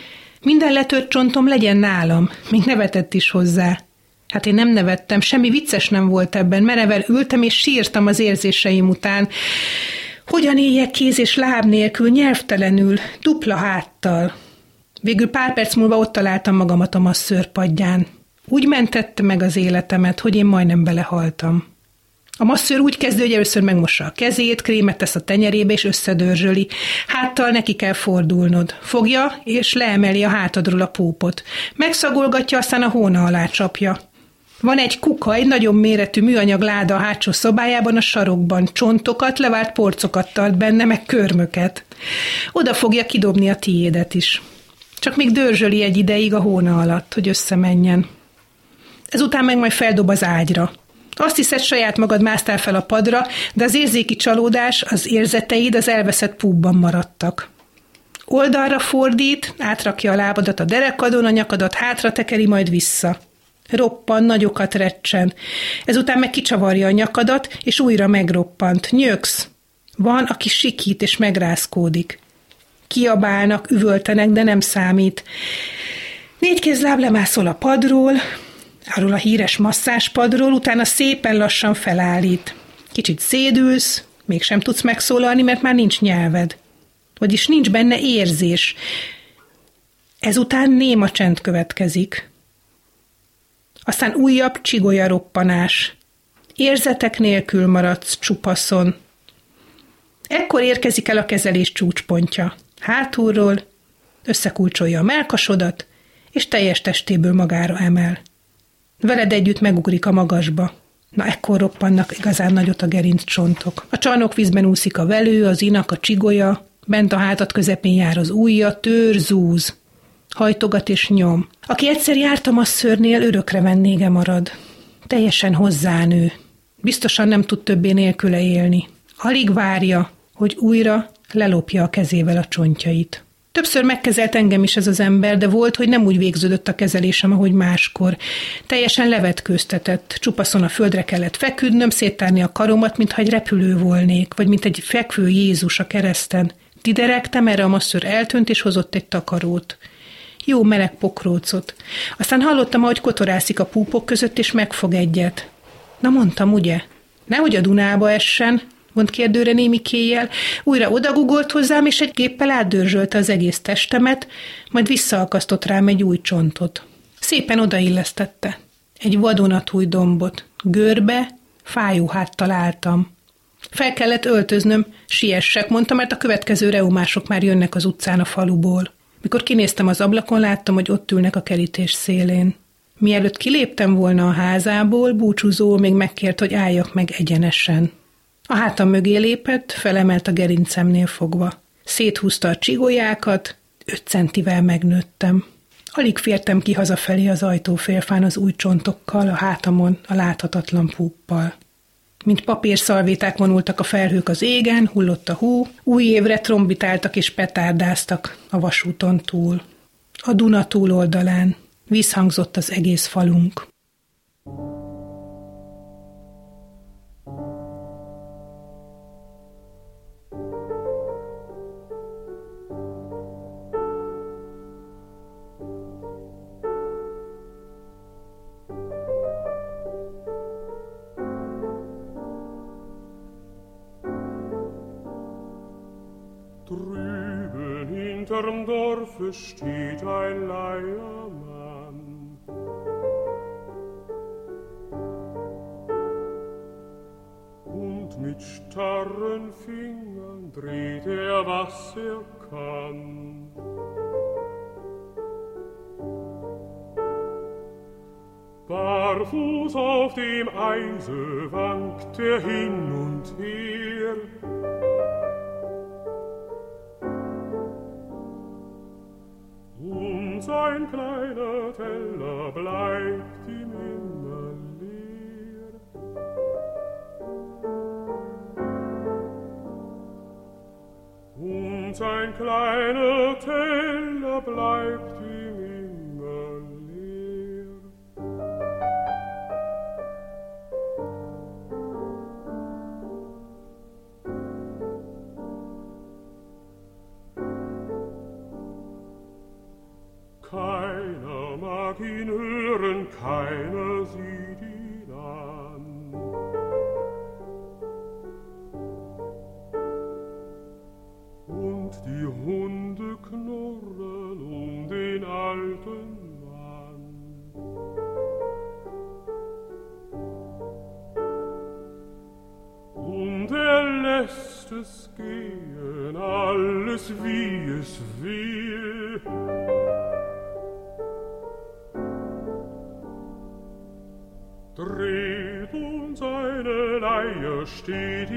minden 0.42 0.72
letört 0.72 1.08
csontom 1.08 1.48
legyen 1.48 1.76
nálam, 1.76 2.30
még 2.50 2.62
nevetett 2.64 3.14
is 3.14 3.30
hozzá. 3.30 3.80
Hát 4.28 4.46
én 4.46 4.54
nem 4.54 4.68
nevettem, 4.68 5.20
semmi 5.20 5.50
vicces 5.50 5.88
nem 5.88 6.08
volt 6.08 6.36
ebben, 6.36 6.62
merevel 6.62 7.04
ültem 7.08 7.42
és 7.42 7.54
sírtam 7.54 8.06
az 8.06 8.18
érzéseim 8.18 8.88
után. 8.88 9.28
Hogyan 10.26 10.58
éljek 10.58 10.90
kéz 10.90 11.18
és 11.18 11.36
láb 11.36 11.64
nélkül, 11.64 12.08
nyelvtelenül, 12.08 12.96
dupla 13.22 13.54
háttal. 13.54 14.32
Végül 15.00 15.30
pár 15.30 15.52
perc 15.52 15.74
múlva 15.74 15.98
ott 15.98 16.12
találtam 16.12 16.56
magamat 16.56 16.94
a 16.94 16.98
masszőr 16.98 17.46
padján. 17.46 18.06
Úgy 18.48 18.66
mentette 18.66 19.22
meg 19.22 19.42
az 19.42 19.56
életemet, 19.56 20.20
hogy 20.20 20.36
én 20.36 20.46
majdnem 20.46 20.84
belehaltam. 20.84 21.64
A 22.38 22.44
masszőr 22.44 22.80
úgy 22.80 22.96
kezdő, 22.96 23.22
hogy 23.22 23.32
először 23.32 23.62
megmossa 23.62 24.04
a 24.04 24.10
kezét, 24.10 24.62
krémet 24.62 24.96
tesz 24.96 25.14
a 25.14 25.20
tenyerébe, 25.20 25.72
és 25.72 25.84
összedörzsöli. 25.84 26.68
Háttal 27.06 27.50
neki 27.50 27.74
kell 27.74 27.92
fordulnod. 27.92 28.74
Fogja, 28.80 29.40
és 29.44 29.72
leemeli 29.72 30.22
a 30.24 30.28
hátadról 30.28 30.80
a 30.80 30.86
púpot. 30.86 31.42
Megszagolgatja, 31.76 32.58
aztán 32.58 32.82
a 32.82 32.88
hóna 32.88 33.24
alá 33.24 33.46
csapja. 33.46 33.98
Van 34.64 34.78
egy 34.78 34.98
kuka, 34.98 35.34
egy 35.34 35.46
nagyon 35.46 35.74
méretű 35.74 36.22
műanyag 36.22 36.60
láda 36.60 36.94
a 36.94 36.98
hátsó 36.98 37.32
szobájában, 37.32 37.96
a 37.96 38.00
sarokban. 38.00 38.68
Csontokat, 38.72 39.38
levált 39.38 39.72
porcokat 39.72 40.32
tart 40.32 40.56
benne, 40.56 40.84
meg 40.84 41.02
körmöket. 41.06 41.84
Oda 42.52 42.74
fogja 42.74 43.06
kidobni 43.06 43.50
a 43.50 43.56
tiédet 43.56 44.14
is. 44.14 44.42
Csak 44.98 45.16
még 45.16 45.32
dörzsöli 45.32 45.82
egy 45.82 45.96
ideig 45.96 46.34
a 46.34 46.40
hóna 46.40 46.80
alatt, 46.80 47.14
hogy 47.14 47.28
összemenjen. 47.28 48.06
Ezután 49.08 49.44
meg 49.44 49.58
majd 49.58 49.72
feldob 49.72 50.08
az 50.08 50.24
ágyra. 50.24 50.72
Azt 51.16 51.36
hiszed, 51.36 51.60
saját 51.60 51.96
magad 51.96 52.22
másztál 52.22 52.58
fel 52.58 52.74
a 52.74 52.82
padra, 52.82 53.26
de 53.54 53.64
az 53.64 53.74
érzéki 53.74 54.16
csalódás, 54.16 54.82
az 54.82 55.12
érzeteid 55.12 55.74
az 55.74 55.88
elveszett 55.88 56.36
púbban 56.36 56.74
maradtak. 56.74 57.48
Oldalra 58.24 58.78
fordít, 58.78 59.54
átrakja 59.58 60.12
a 60.12 60.16
lábadat 60.16 60.60
a 60.60 60.64
derekadon, 60.64 61.24
a 61.24 61.30
nyakadat 61.30 61.74
hátra 61.74 62.12
tekeri, 62.12 62.46
majd 62.46 62.70
vissza. 62.70 63.18
Roppan, 63.70 64.24
nagyokat 64.24 64.74
recsen. 64.74 65.34
Ezután 65.84 66.18
meg 66.18 66.30
kicsavarja 66.30 66.86
a 66.86 66.90
nyakadat, 66.90 67.56
és 67.62 67.80
újra 67.80 68.06
megroppant. 68.06 68.90
Nyöksz. 68.90 69.48
Van, 69.96 70.24
aki 70.24 70.48
sikít 70.48 71.02
és 71.02 71.16
megrázkódik. 71.16 72.18
Kiabálnak, 72.86 73.70
üvöltenek, 73.70 74.28
de 74.28 74.42
nem 74.42 74.60
számít. 74.60 75.24
Négy 76.38 76.60
kézláb 76.60 76.98
lemászol 76.98 77.46
a 77.46 77.54
padról, 77.54 78.12
arról 78.94 79.12
a 79.12 79.16
híres 79.16 79.56
masszáspadról, 79.56 80.52
utána 80.52 80.84
szépen 80.84 81.36
lassan 81.36 81.74
felállít. 81.74 82.54
Kicsit 82.92 83.20
szédülsz, 83.20 84.04
mégsem 84.24 84.60
tudsz 84.60 84.82
megszólalni, 84.82 85.42
mert 85.42 85.62
már 85.62 85.74
nincs 85.74 86.00
nyelved. 86.00 86.56
Vagyis 87.18 87.46
nincs 87.46 87.70
benne 87.70 88.00
érzés. 88.00 88.74
Ezután 90.20 90.70
néma 90.70 91.10
csend 91.10 91.40
következik. 91.40 92.30
Aztán 93.84 94.14
újabb 94.14 94.60
csigolya 94.60 95.06
roppanás. 95.06 95.96
Érzetek 96.54 97.18
nélkül 97.18 97.66
maradsz 97.66 98.18
csupaszon. 98.18 98.94
Ekkor 100.28 100.62
érkezik 100.62 101.08
el 101.08 101.18
a 101.18 101.24
kezelés 101.24 101.72
csúcspontja. 101.72 102.54
Hátulról 102.80 103.62
összekulcsolja 104.24 105.00
a 105.00 105.02
melkasodat, 105.02 105.86
és 106.30 106.48
teljes 106.48 106.80
testéből 106.80 107.32
magára 107.32 107.78
emel. 107.78 108.18
Veled 109.00 109.32
együtt 109.32 109.60
megugrik 109.60 110.06
a 110.06 110.12
magasba. 110.12 110.72
Na 111.10 111.26
ekkor 111.26 111.60
roppannak 111.60 112.18
igazán 112.18 112.52
nagyot 112.52 112.82
a 112.82 112.86
gerinc 112.86 113.24
csontok. 113.24 113.86
A 113.90 113.98
csarnokvízben 113.98 114.64
úszik 114.64 114.98
a 114.98 115.06
velő, 115.06 115.46
az 115.46 115.62
inak, 115.62 115.90
a 115.90 115.98
csigolya, 115.98 116.66
bent 116.86 117.12
a 117.12 117.16
hátat 117.16 117.52
közepén 117.52 117.94
jár 117.94 118.18
az 118.18 118.30
ujja, 118.30 118.80
tör, 118.80 119.14
zúz. 119.14 119.76
Hajtogat 120.34 120.88
és 120.88 121.08
nyom. 121.08 121.48
Aki 121.66 121.88
egyszer 121.88 122.16
járt 122.16 122.46
a 122.46 122.50
masszörnél, 122.50 123.22
örökre 123.22 123.60
vendége 123.60 124.08
marad. 124.08 124.50
Teljesen 125.06 125.54
hozzánő. 125.54 126.32
Biztosan 126.76 127.28
nem 127.28 127.42
tud 127.42 127.62
többé 127.62 127.92
nélküle 127.92 128.40
élni. 128.40 128.88
Alig 129.16 129.52
várja, 129.52 130.10
hogy 130.34 130.56
újra 130.58 131.10
lelopja 131.32 131.82
a 131.82 131.90
kezével 131.90 132.36
a 132.36 132.44
csontjait. 132.44 133.24
Többször 133.52 133.84
megkezelt 133.84 134.34
engem 134.34 134.62
is 134.62 134.76
ez 134.76 134.86
az 134.86 135.00
ember, 135.00 135.38
de 135.38 135.48
volt, 135.48 135.76
hogy 135.76 135.88
nem 135.88 136.04
úgy 136.04 136.18
végződött 136.18 136.68
a 136.68 136.74
kezelésem, 136.74 137.32
ahogy 137.32 137.52
máskor. 137.52 138.16
Teljesen 138.66 139.08
levetkőztetett, 139.08 140.16
csupaszon 140.20 140.62
a 140.62 140.68
földre 140.68 141.04
kellett 141.04 141.36
feküdnöm, 141.36 141.90
széttárni 141.90 142.42
a 142.42 142.52
karomat, 142.52 142.96
mintha 142.96 143.20
egy 143.20 143.30
repülő 143.30 143.76
volnék, 143.76 144.34
vagy 144.36 144.46
mint 144.46 144.64
egy 144.64 144.78
fekvő 144.82 145.28
Jézus 145.28 145.78
a 145.78 145.86
kereszten. 145.86 146.52
Diderektem, 146.82 147.48
erre 147.48 147.64
a 147.64 147.68
masször 147.68 148.04
eltönt 148.04 148.48
és 148.48 148.60
hozott 148.60 148.94
egy 148.94 149.04
takarót. 149.04 149.78
Jó 150.44 150.62
meleg 150.62 150.94
pokrócot. 150.94 151.74
Aztán 152.18 152.40
hallottam, 152.40 152.82
ahogy 152.82 153.00
kotorászik 153.00 153.60
a 153.60 153.64
púpok 153.64 154.06
között, 154.06 154.38
és 154.38 154.52
megfog 154.52 154.94
egyet. 154.94 155.48
Na 156.00 156.08
mondtam, 156.08 156.52
ugye? 156.52 156.80
Nehogy 157.24 157.56
a 157.56 157.60
Dunába 157.60 158.10
essen, 158.10 158.62
mond 158.92 159.10
kérdőre 159.10 159.52
némi 159.52 159.78
kéjjel, 159.78 160.28
újra 160.64 160.90
odagugolt 160.90 161.52
hozzám, 161.52 161.86
és 161.86 162.00
egy 162.00 162.12
géppel 162.14 162.50
átdörzsölte 162.50 163.18
az 163.18 163.28
egész 163.28 163.60
testemet, 163.60 164.26
majd 164.70 164.86
visszaakasztott 164.86 165.64
rám 165.64 165.88
egy 165.88 166.02
új 166.02 166.20
csontot. 166.20 166.82
Szépen 167.20 167.58
odaillesztette. 167.58 168.58
Egy 168.98 169.18
vadonatúj 169.18 169.86
dombot. 169.86 170.44
Görbe, 170.62 171.28
fájú 171.62 172.06
hát 172.06 172.36
találtam. 172.36 173.12
Fel 173.70 173.92
kellett 173.92 174.24
öltöznöm, 174.24 174.86
siessek, 175.06 175.68
mondta, 175.68 175.94
mert 175.94 176.12
a 176.12 176.16
következő 176.16 176.70
reumások 176.70 177.26
már 177.26 177.42
jönnek 177.42 177.74
az 177.74 177.84
utcán 177.84 178.20
a 178.20 178.24
faluból. 178.24 178.92
Mikor 179.24 179.42
kinéztem 179.42 179.86
az 179.86 180.00
ablakon, 180.00 180.40
láttam, 180.40 180.74
hogy 180.74 180.90
ott 180.90 181.10
ülnek 181.10 181.36
a 181.36 181.42
kerítés 181.42 181.92
szélén. 181.92 182.54
Mielőtt 182.98 183.36
kiléptem 183.36 183.94
volna 183.94 184.28
a 184.28 184.32
házából, 184.32 185.12
búcsúzó 185.12 185.78
még 185.78 185.92
megkért, 185.92 186.40
hogy 186.40 186.54
álljak 186.54 186.94
meg 186.94 187.10
egyenesen. 187.18 187.92
A 188.42 188.54
hátam 188.54 188.88
mögé 188.88 189.16
lépett, 189.16 189.72
felemelt 189.72 190.28
a 190.28 190.32
gerincemnél 190.32 191.06
fogva. 191.06 191.52
Széthúzta 191.84 192.48
a 192.48 192.56
csigolyákat, 192.56 193.56
öt 193.84 194.02
centivel 194.06 194.62
megnőttem. 194.62 195.44
Alig 195.86 196.18
fértem 196.18 196.60
ki 196.60 196.72
hazafelé 196.72 197.28
az 197.28 197.42
ajtófélfán 197.42 198.24
az 198.24 198.36
új 198.36 198.52
csontokkal, 198.56 199.28
a 199.28 199.34
hátamon, 199.34 199.98
a 200.08 200.14
láthatatlan 200.14 200.86
púppal. 200.96 201.54
Mint 202.24 202.44
papírszalvéták 202.44 203.38
vonultak 203.38 203.80
a 203.80 203.82
felhők 203.82 204.28
az 204.28 204.42
égen, 204.42 204.86
hullott 204.92 205.28
a 205.28 205.34
hú, 205.34 205.66
új 205.82 206.04
évre 206.04 206.38
trombitáltak 206.38 207.16
és 207.16 207.30
petárdáztak 207.30 208.38
a 208.50 208.60
vasúton 208.60 209.18
túl. 209.18 209.62
A 210.16 210.32
Duna 210.32 210.66
túloldalán 210.66 211.56
visszhangzott 211.88 212.56
az 212.56 212.70
egész 212.70 213.06
falunk. 213.06 213.66
Drüben 214.44 214.74
in 214.78 214.83
hinterm 238.34 238.66
Dorfe 238.66 239.32
steht 239.32 240.04
ein 240.04 240.48
Leiermann. 240.48 242.38
Und 247.64 248.20
mit 248.20 248.42
starren 248.42 249.52
Fingern 249.52 250.52
dreht 250.52 251.06
er, 251.06 251.46
was 251.46 251.96
er 251.96 252.22
kann. 252.50 253.50
Barfuß 258.66 259.76
auf 259.76 260.14
dem 260.14 260.48
Eise 260.48 261.52
wankt 261.52 262.18
er 262.18 262.40
hin 262.40 262.92
und 262.92 263.38
her, 263.38 264.14
sein 270.40 270.90
kleiner 270.90 271.72
Teller 271.76 272.52
bleibt 272.52 273.48
ihm 273.48 273.72
immer 273.72 274.52
leer. 274.80 275.74
Und 281.36 281.94
sein 281.94 282.34
kleiner 282.36 283.38
Teller 283.38 284.40
bleibt 284.40 285.20
ihm 285.22 285.53
hören, 302.78 303.06
keiner 303.22 304.04
sieht 304.04 304.60
ihn 304.62 305.12
an. 305.12 306.14
Und 311.46 311.92
die 312.06 312.26
Hunde 312.26 313.16
knurren 313.28 314.40
um 314.42 314.88
den 314.88 315.24
alten 315.24 316.40
Mann. 316.44 317.04
Und 322.94 323.50
er 323.50 323.84
lässt 324.02 324.72
es 324.72 325.10
gehen, 325.16 326.16
alles 326.16 327.12
wie 327.22 327.80
es 327.80 328.00
will. 328.20 329.43
Dreht 334.84 335.72
und 335.72 336.16
seine 336.16 336.98
Leier 336.98 337.66
steht 337.66 338.30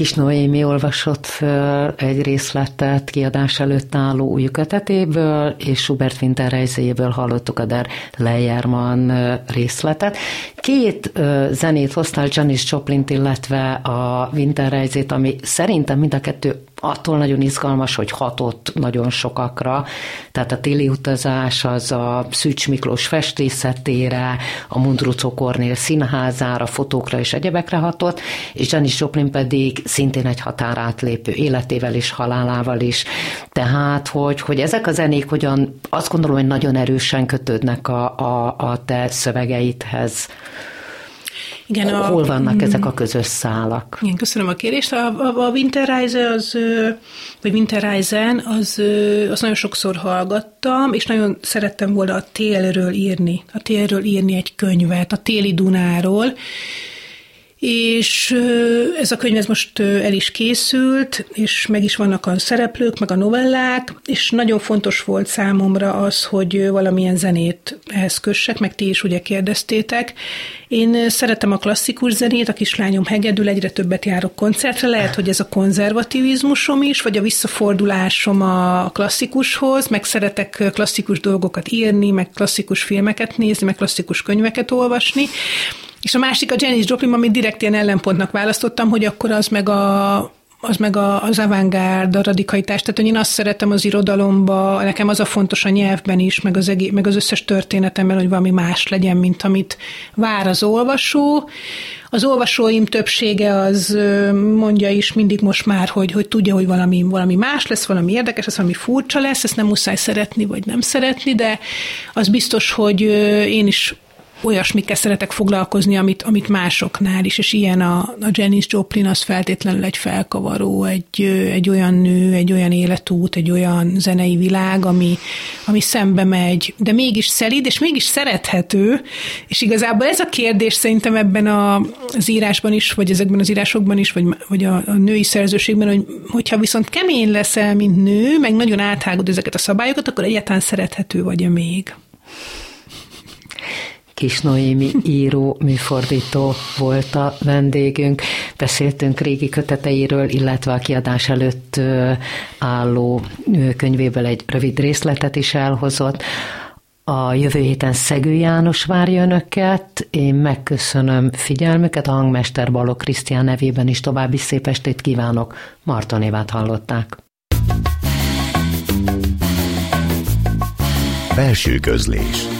Kis 0.00 0.14
Noémi 0.14 0.64
olvasott 0.64 1.26
föl 1.26 1.94
egy 1.96 2.22
részletet 2.22 3.10
kiadás 3.10 3.60
előtt 3.60 3.94
álló 3.94 4.28
új 4.28 4.44
kötetéből, 4.44 5.54
és 5.58 5.80
Schubert 5.80 6.22
Winterreiséből 6.22 7.10
hallottuk 7.10 7.58
a 7.58 7.64
Der 7.64 7.86
Leiermann 8.16 9.12
részletet. 9.46 10.16
Két 10.56 11.12
zenét 11.50 11.92
hoztál 11.92 12.28
Janis 12.30 12.72
joplin 12.72 13.04
illetve 13.06 13.72
a 13.72 14.30
Winterreisét, 14.32 15.12
ami 15.12 15.36
szerintem 15.42 15.98
mind 15.98 16.14
a 16.14 16.20
kettő 16.20 16.64
attól 16.80 17.18
nagyon 17.18 17.40
izgalmas, 17.40 17.94
hogy 17.94 18.10
hatott 18.10 18.72
nagyon 18.74 19.10
sokakra. 19.10 19.84
Tehát 20.32 20.52
a 20.52 20.60
téli 20.60 20.88
utazás 20.88 21.64
az 21.64 21.92
a 21.92 22.26
Szűcs 22.30 22.68
Miklós 22.68 23.06
festészetére, 23.06 24.36
a 24.68 24.78
Mundrucó 24.78 25.34
Kornél 25.34 25.74
színházára, 25.74 26.66
fotókra 26.66 27.18
és 27.18 27.32
egyebekre 27.32 27.76
hatott, 27.76 28.20
és 28.52 28.72
Janis 28.72 29.00
Joplin 29.00 29.30
pedig 29.30 29.82
szintén 29.90 30.26
egy 30.26 30.40
határátlépő 30.40 31.32
életével 31.32 31.94
és 31.94 32.10
halálával 32.10 32.80
is. 32.80 33.04
Tehát, 33.52 34.08
hogy, 34.08 34.40
hogy 34.40 34.60
ezek 34.60 34.86
a 34.86 34.92
zenék 34.92 35.28
hogyan, 35.28 35.80
azt 35.88 36.10
gondolom, 36.10 36.36
hogy 36.36 36.46
nagyon 36.46 36.76
erősen 36.76 37.26
kötődnek 37.26 37.88
a, 37.88 38.16
a, 38.16 38.54
a 38.58 38.84
te 38.84 39.08
szövegeidhez. 39.08 40.28
Igen, 41.66 41.94
a, 41.94 42.06
Hol 42.06 42.24
vannak 42.24 42.54
mm, 42.54 42.60
ezek 42.60 42.86
a 42.86 42.94
közös 42.94 43.26
szálak? 43.26 43.98
Igen, 44.02 44.16
köszönöm 44.16 44.48
a 44.48 44.54
kérést. 44.54 44.92
A, 44.92 45.06
a, 45.06 45.46
a 45.46 45.50
Winterreise 45.50 46.28
az, 46.28 46.58
vagy 47.42 47.52
Winterreisen, 47.52 48.38
az, 48.38 48.82
az 49.30 49.40
nagyon 49.40 49.54
sokszor 49.54 49.96
hallgattam, 49.96 50.92
és 50.92 51.06
nagyon 51.06 51.38
szerettem 51.40 51.92
volna 51.92 52.14
a 52.14 52.24
télről 52.32 52.92
írni, 52.92 53.42
a 53.52 53.58
télről 53.58 54.04
írni 54.04 54.36
egy 54.36 54.54
könyvet, 54.54 55.12
a 55.12 55.16
téli 55.16 55.54
Dunáról, 55.54 56.32
és 57.60 58.36
ez 59.00 59.12
a 59.12 59.16
könyv 59.16 59.36
ez 59.36 59.46
most 59.46 59.78
el 59.80 60.12
is 60.12 60.30
készült, 60.30 61.26
és 61.32 61.66
meg 61.66 61.84
is 61.84 61.96
vannak 61.96 62.26
a 62.26 62.38
szereplők, 62.38 62.98
meg 62.98 63.10
a 63.10 63.16
novellák, 63.16 63.94
és 64.06 64.30
nagyon 64.30 64.58
fontos 64.58 65.04
volt 65.04 65.26
számomra 65.26 65.92
az, 65.92 66.24
hogy 66.24 66.68
valamilyen 66.68 67.16
zenét 67.16 67.78
ehhez 67.86 68.18
kössek, 68.18 68.58
meg 68.58 68.74
ti 68.74 68.88
is 68.88 69.02
ugye 69.02 69.20
kérdeztétek. 69.20 70.12
Én 70.68 71.10
szeretem 71.10 71.52
a 71.52 71.56
klasszikus 71.56 72.12
zenét, 72.12 72.48
a 72.48 72.52
kislányom 72.52 73.04
hegedül, 73.04 73.48
egyre 73.48 73.70
többet 73.70 74.04
járok 74.04 74.34
koncertre, 74.34 74.88
lehet, 74.88 75.14
hogy 75.14 75.28
ez 75.28 75.40
a 75.40 75.48
konzervativizmusom 75.48 76.82
is, 76.82 77.02
vagy 77.02 77.16
a 77.16 77.22
visszafordulásom 77.22 78.42
a 78.42 78.90
klasszikushoz, 78.90 79.86
meg 79.86 80.04
szeretek 80.04 80.70
klasszikus 80.72 81.20
dolgokat 81.20 81.70
írni, 81.70 82.10
meg 82.10 82.30
klasszikus 82.34 82.82
filmeket 82.82 83.36
nézni, 83.36 83.66
meg 83.66 83.74
klasszikus 83.74 84.22
könyveket 84.22 84.70
olvasni, 84.70 85.24
és 86.02 86.14
a 86.14 86.18
másik 86.18 86.52
a 86.52 86.56
Janis 86.58 86.84
Joplin, 86.88 87.12
amit 87.12 87.32
direkt 87.32 87.62
ilyen 87.62 87.74
ellenpontnak 87.74 88.30
választottam, 88.30 88.88
hogy 88.88 89.04
akkor 89.04 89.30
az 89.30 89.46
meg 89.46 89.68
a 89.68 90.32
az 90.62 90.76
meg 90.76 90.96
a, 90.96 91.22
az 91.22 91.38
avantgárd, 91.38 92.16
a 92.16 92.22
radikalitás. 92.22 92.80
Tehát 92.80 92.96
hogy 92.96 93.06
én 93.06 93.16
azt 93.16 93.30
szeretem 93.30 93.70
az 93.70 93.84
irodalomba, 93.84 94.82
nekem 94.82 95.08
az 95.08 95.20
a 95.20 95.24
fontos 95.24 95.64
a 95.64 95.68
nyelvben 95.68 96.18
is, 96.18 96.40
meg 96.40 96.56
az, 96.56 96.68
egész, 96.68 96.90
meg 96.92 97.06
az 97.06 97.16
összes 97.16 97.44
történetemben, 97.44 98.16
hogy 98.16 98.28
valami 98.28 98.50
más 98.50 98.88
legyen, 98.88 99.16
mint 99.16 99.42
amit 99.42 99.78
vár 100.14 100.46
az 100.46 100.62
olvasó. 100.62 101.48
Az 102.10 102.24
olvasóim 102.24 102.84
többsége 102.84 103.54
az 103.54 103.98
mondja 104.56 104.90
is 104.90 105.12
mindig 105.12 105.40
most 105.40 105.66
már, 105.66 105.88
hogy, 105.88 106.12
hogy 106.12 106.28
tudja, 106.28 106.54
hogy 106.54 106.66
valami, 106.66 107.02
valami 107.02 107.34
más 107.34 107.66
lesz, 107.66 107.86
valami 107.86 108.12
érdekes 108.12 108.46
lesz, 108.46 108.56
valami 108.56 108.74
furcsa 108.74 109.20
lesz, 109.20 109.44
ezt 109.44 109.56
nem 109.56 109.66
muszáj 109.66 109.96
szeretni, 109.96 110.44
vagy 110.46 110.66
nem 110.66 110.80
szeretni, 110.80 111.34
de 111.34 111.58
az 112.14 112.28
biztos, 112.28 112.72
hogy 112.72 113.00
én 113.50 113.66
is 113.66 113.94
olyasmikkel 114.42 114.96
szeretek 114.96 115.32
foglalkozni, 115.32 115.96
amit, 115.96 116.22
amit 116.22 116.48
másoknál 116.48 117.24
is, 117.24 117.38
és 117.38 117.52
ilyen 117.52 117.80
a, 117.80 117.98
a 118.20 118.28
Janis 118.30 118.66
Joplin 118.68 119.06
az 119.06 119.22
feltétlenül 119.22 119.84
egy 119.84 119.96
felkavaró, 119.96 120.84
egy, 120.84 121.22
egy 121.52 121.68
olyan 121.68 121.94
nő, 121.94 122.32
egy 122.32 122.52
olyan 122.52 122.72
életút, 122.72 123.36
egy 123.36 123.50
olyan 123.50 123.92
zenei 123.98 124.36
világ, 124.36 124.84
ami, 124.84 125.18
ami 125.66 125.80
szembe 125.80 126.24
megy, 126.24 126.74
de 126.76 126.92
mégis 126.92 127.26
szelíd, 127.26 127.66
és 127.66 127.78
mégis 127.78 128.04
szerethető, 128.04 129.02
és 129.48 129.60
igazából 129.60 130.06
ez 130.06 130.20
a 130.20 130.28
kérdés 130.28 130.74
szerintem 130.74 131.16
ebben 131.16 131.46
a, 131.46 131.76
az 132.16 132.28
írásban 132.28 132.72
is, 132.72 132.92
vagy 132.92 133.10
ezekben 133.10 133.40
az 133.40 133.50
írásokban 133.50 133.98
is, 133.98 134.12
vagy, 134.12 134.24
vagy 134.48 134.64
a, 134.64 134.82
a 134.86 134.92
női 134.92 135.24
szerzőségben, 135.24 135.88
hogy 135.88 136.04
hogyha 136.28 136.58
viszont 136.58 136.88
kemény 136.88 137.30
leszel, 137.30 137.74
mint 137.74 138.02
nő, 138.02 138.38
meg 138.38 138.54
nagyon 138.54 138.78
áthágod 138.78 139.28
ezeket 139.28 139.54
a 139.54 139.58
szabályokat, 139.58 140.08
akkor 140.08 140.24
egyáltalán 140.24 140.60
szerethető 140.60 141.22
vagy-e 141.22 141.48
még? 141.48 141.94
Kis 144.20 144.40
Noémi 144.40 144.90
író, 145.04 145.56
műfordító 145.64 146.52
volt 146.78 147.14
a 147.14 147.36
vendégünk. 147.44 148.22
Beszéltünk 148.56 149.20
régi 149.20 149.48
köteteiről, 149.48 150.28
illetve 150.28 150.72
a 150.72 150.78
kiadás 150.78 151.28
előtt 151.28 151.80
álló 152.58 153.22
könyvéből 153.76 154.26
egy 154.26 154.42
rövid 154.46 154.78
részletet 154.78 155.36
is 155.36 155.54
elhozott. 155.54 156.22
A 157.04 157.34
jövő 157.34 157.60
héten 157.60 157.92
Szegő 157.92 158.32
János 158.32 158.84
várja 158.84 159.22
önöket. 159.22 160.06
Én 160.10 160.34
megköszönöm 160.34 161.32
figyelmüket, 161.32 162.06
a 162.06 162.12
hangmester 162.12 162.72
Balog 162.72 162.96
Krisztián 162.96 163.44
nevében 163.44 163.88
is 163.88 164.00
további 164.00 164.36
szép 164.36 164.66
estét 164.66 165.00
kívánok. 165.00 165.54
Marton 165.82 166.46
hallották. 166.50 167.16
Belső 171.34 171.78
közlés 171.78 172.59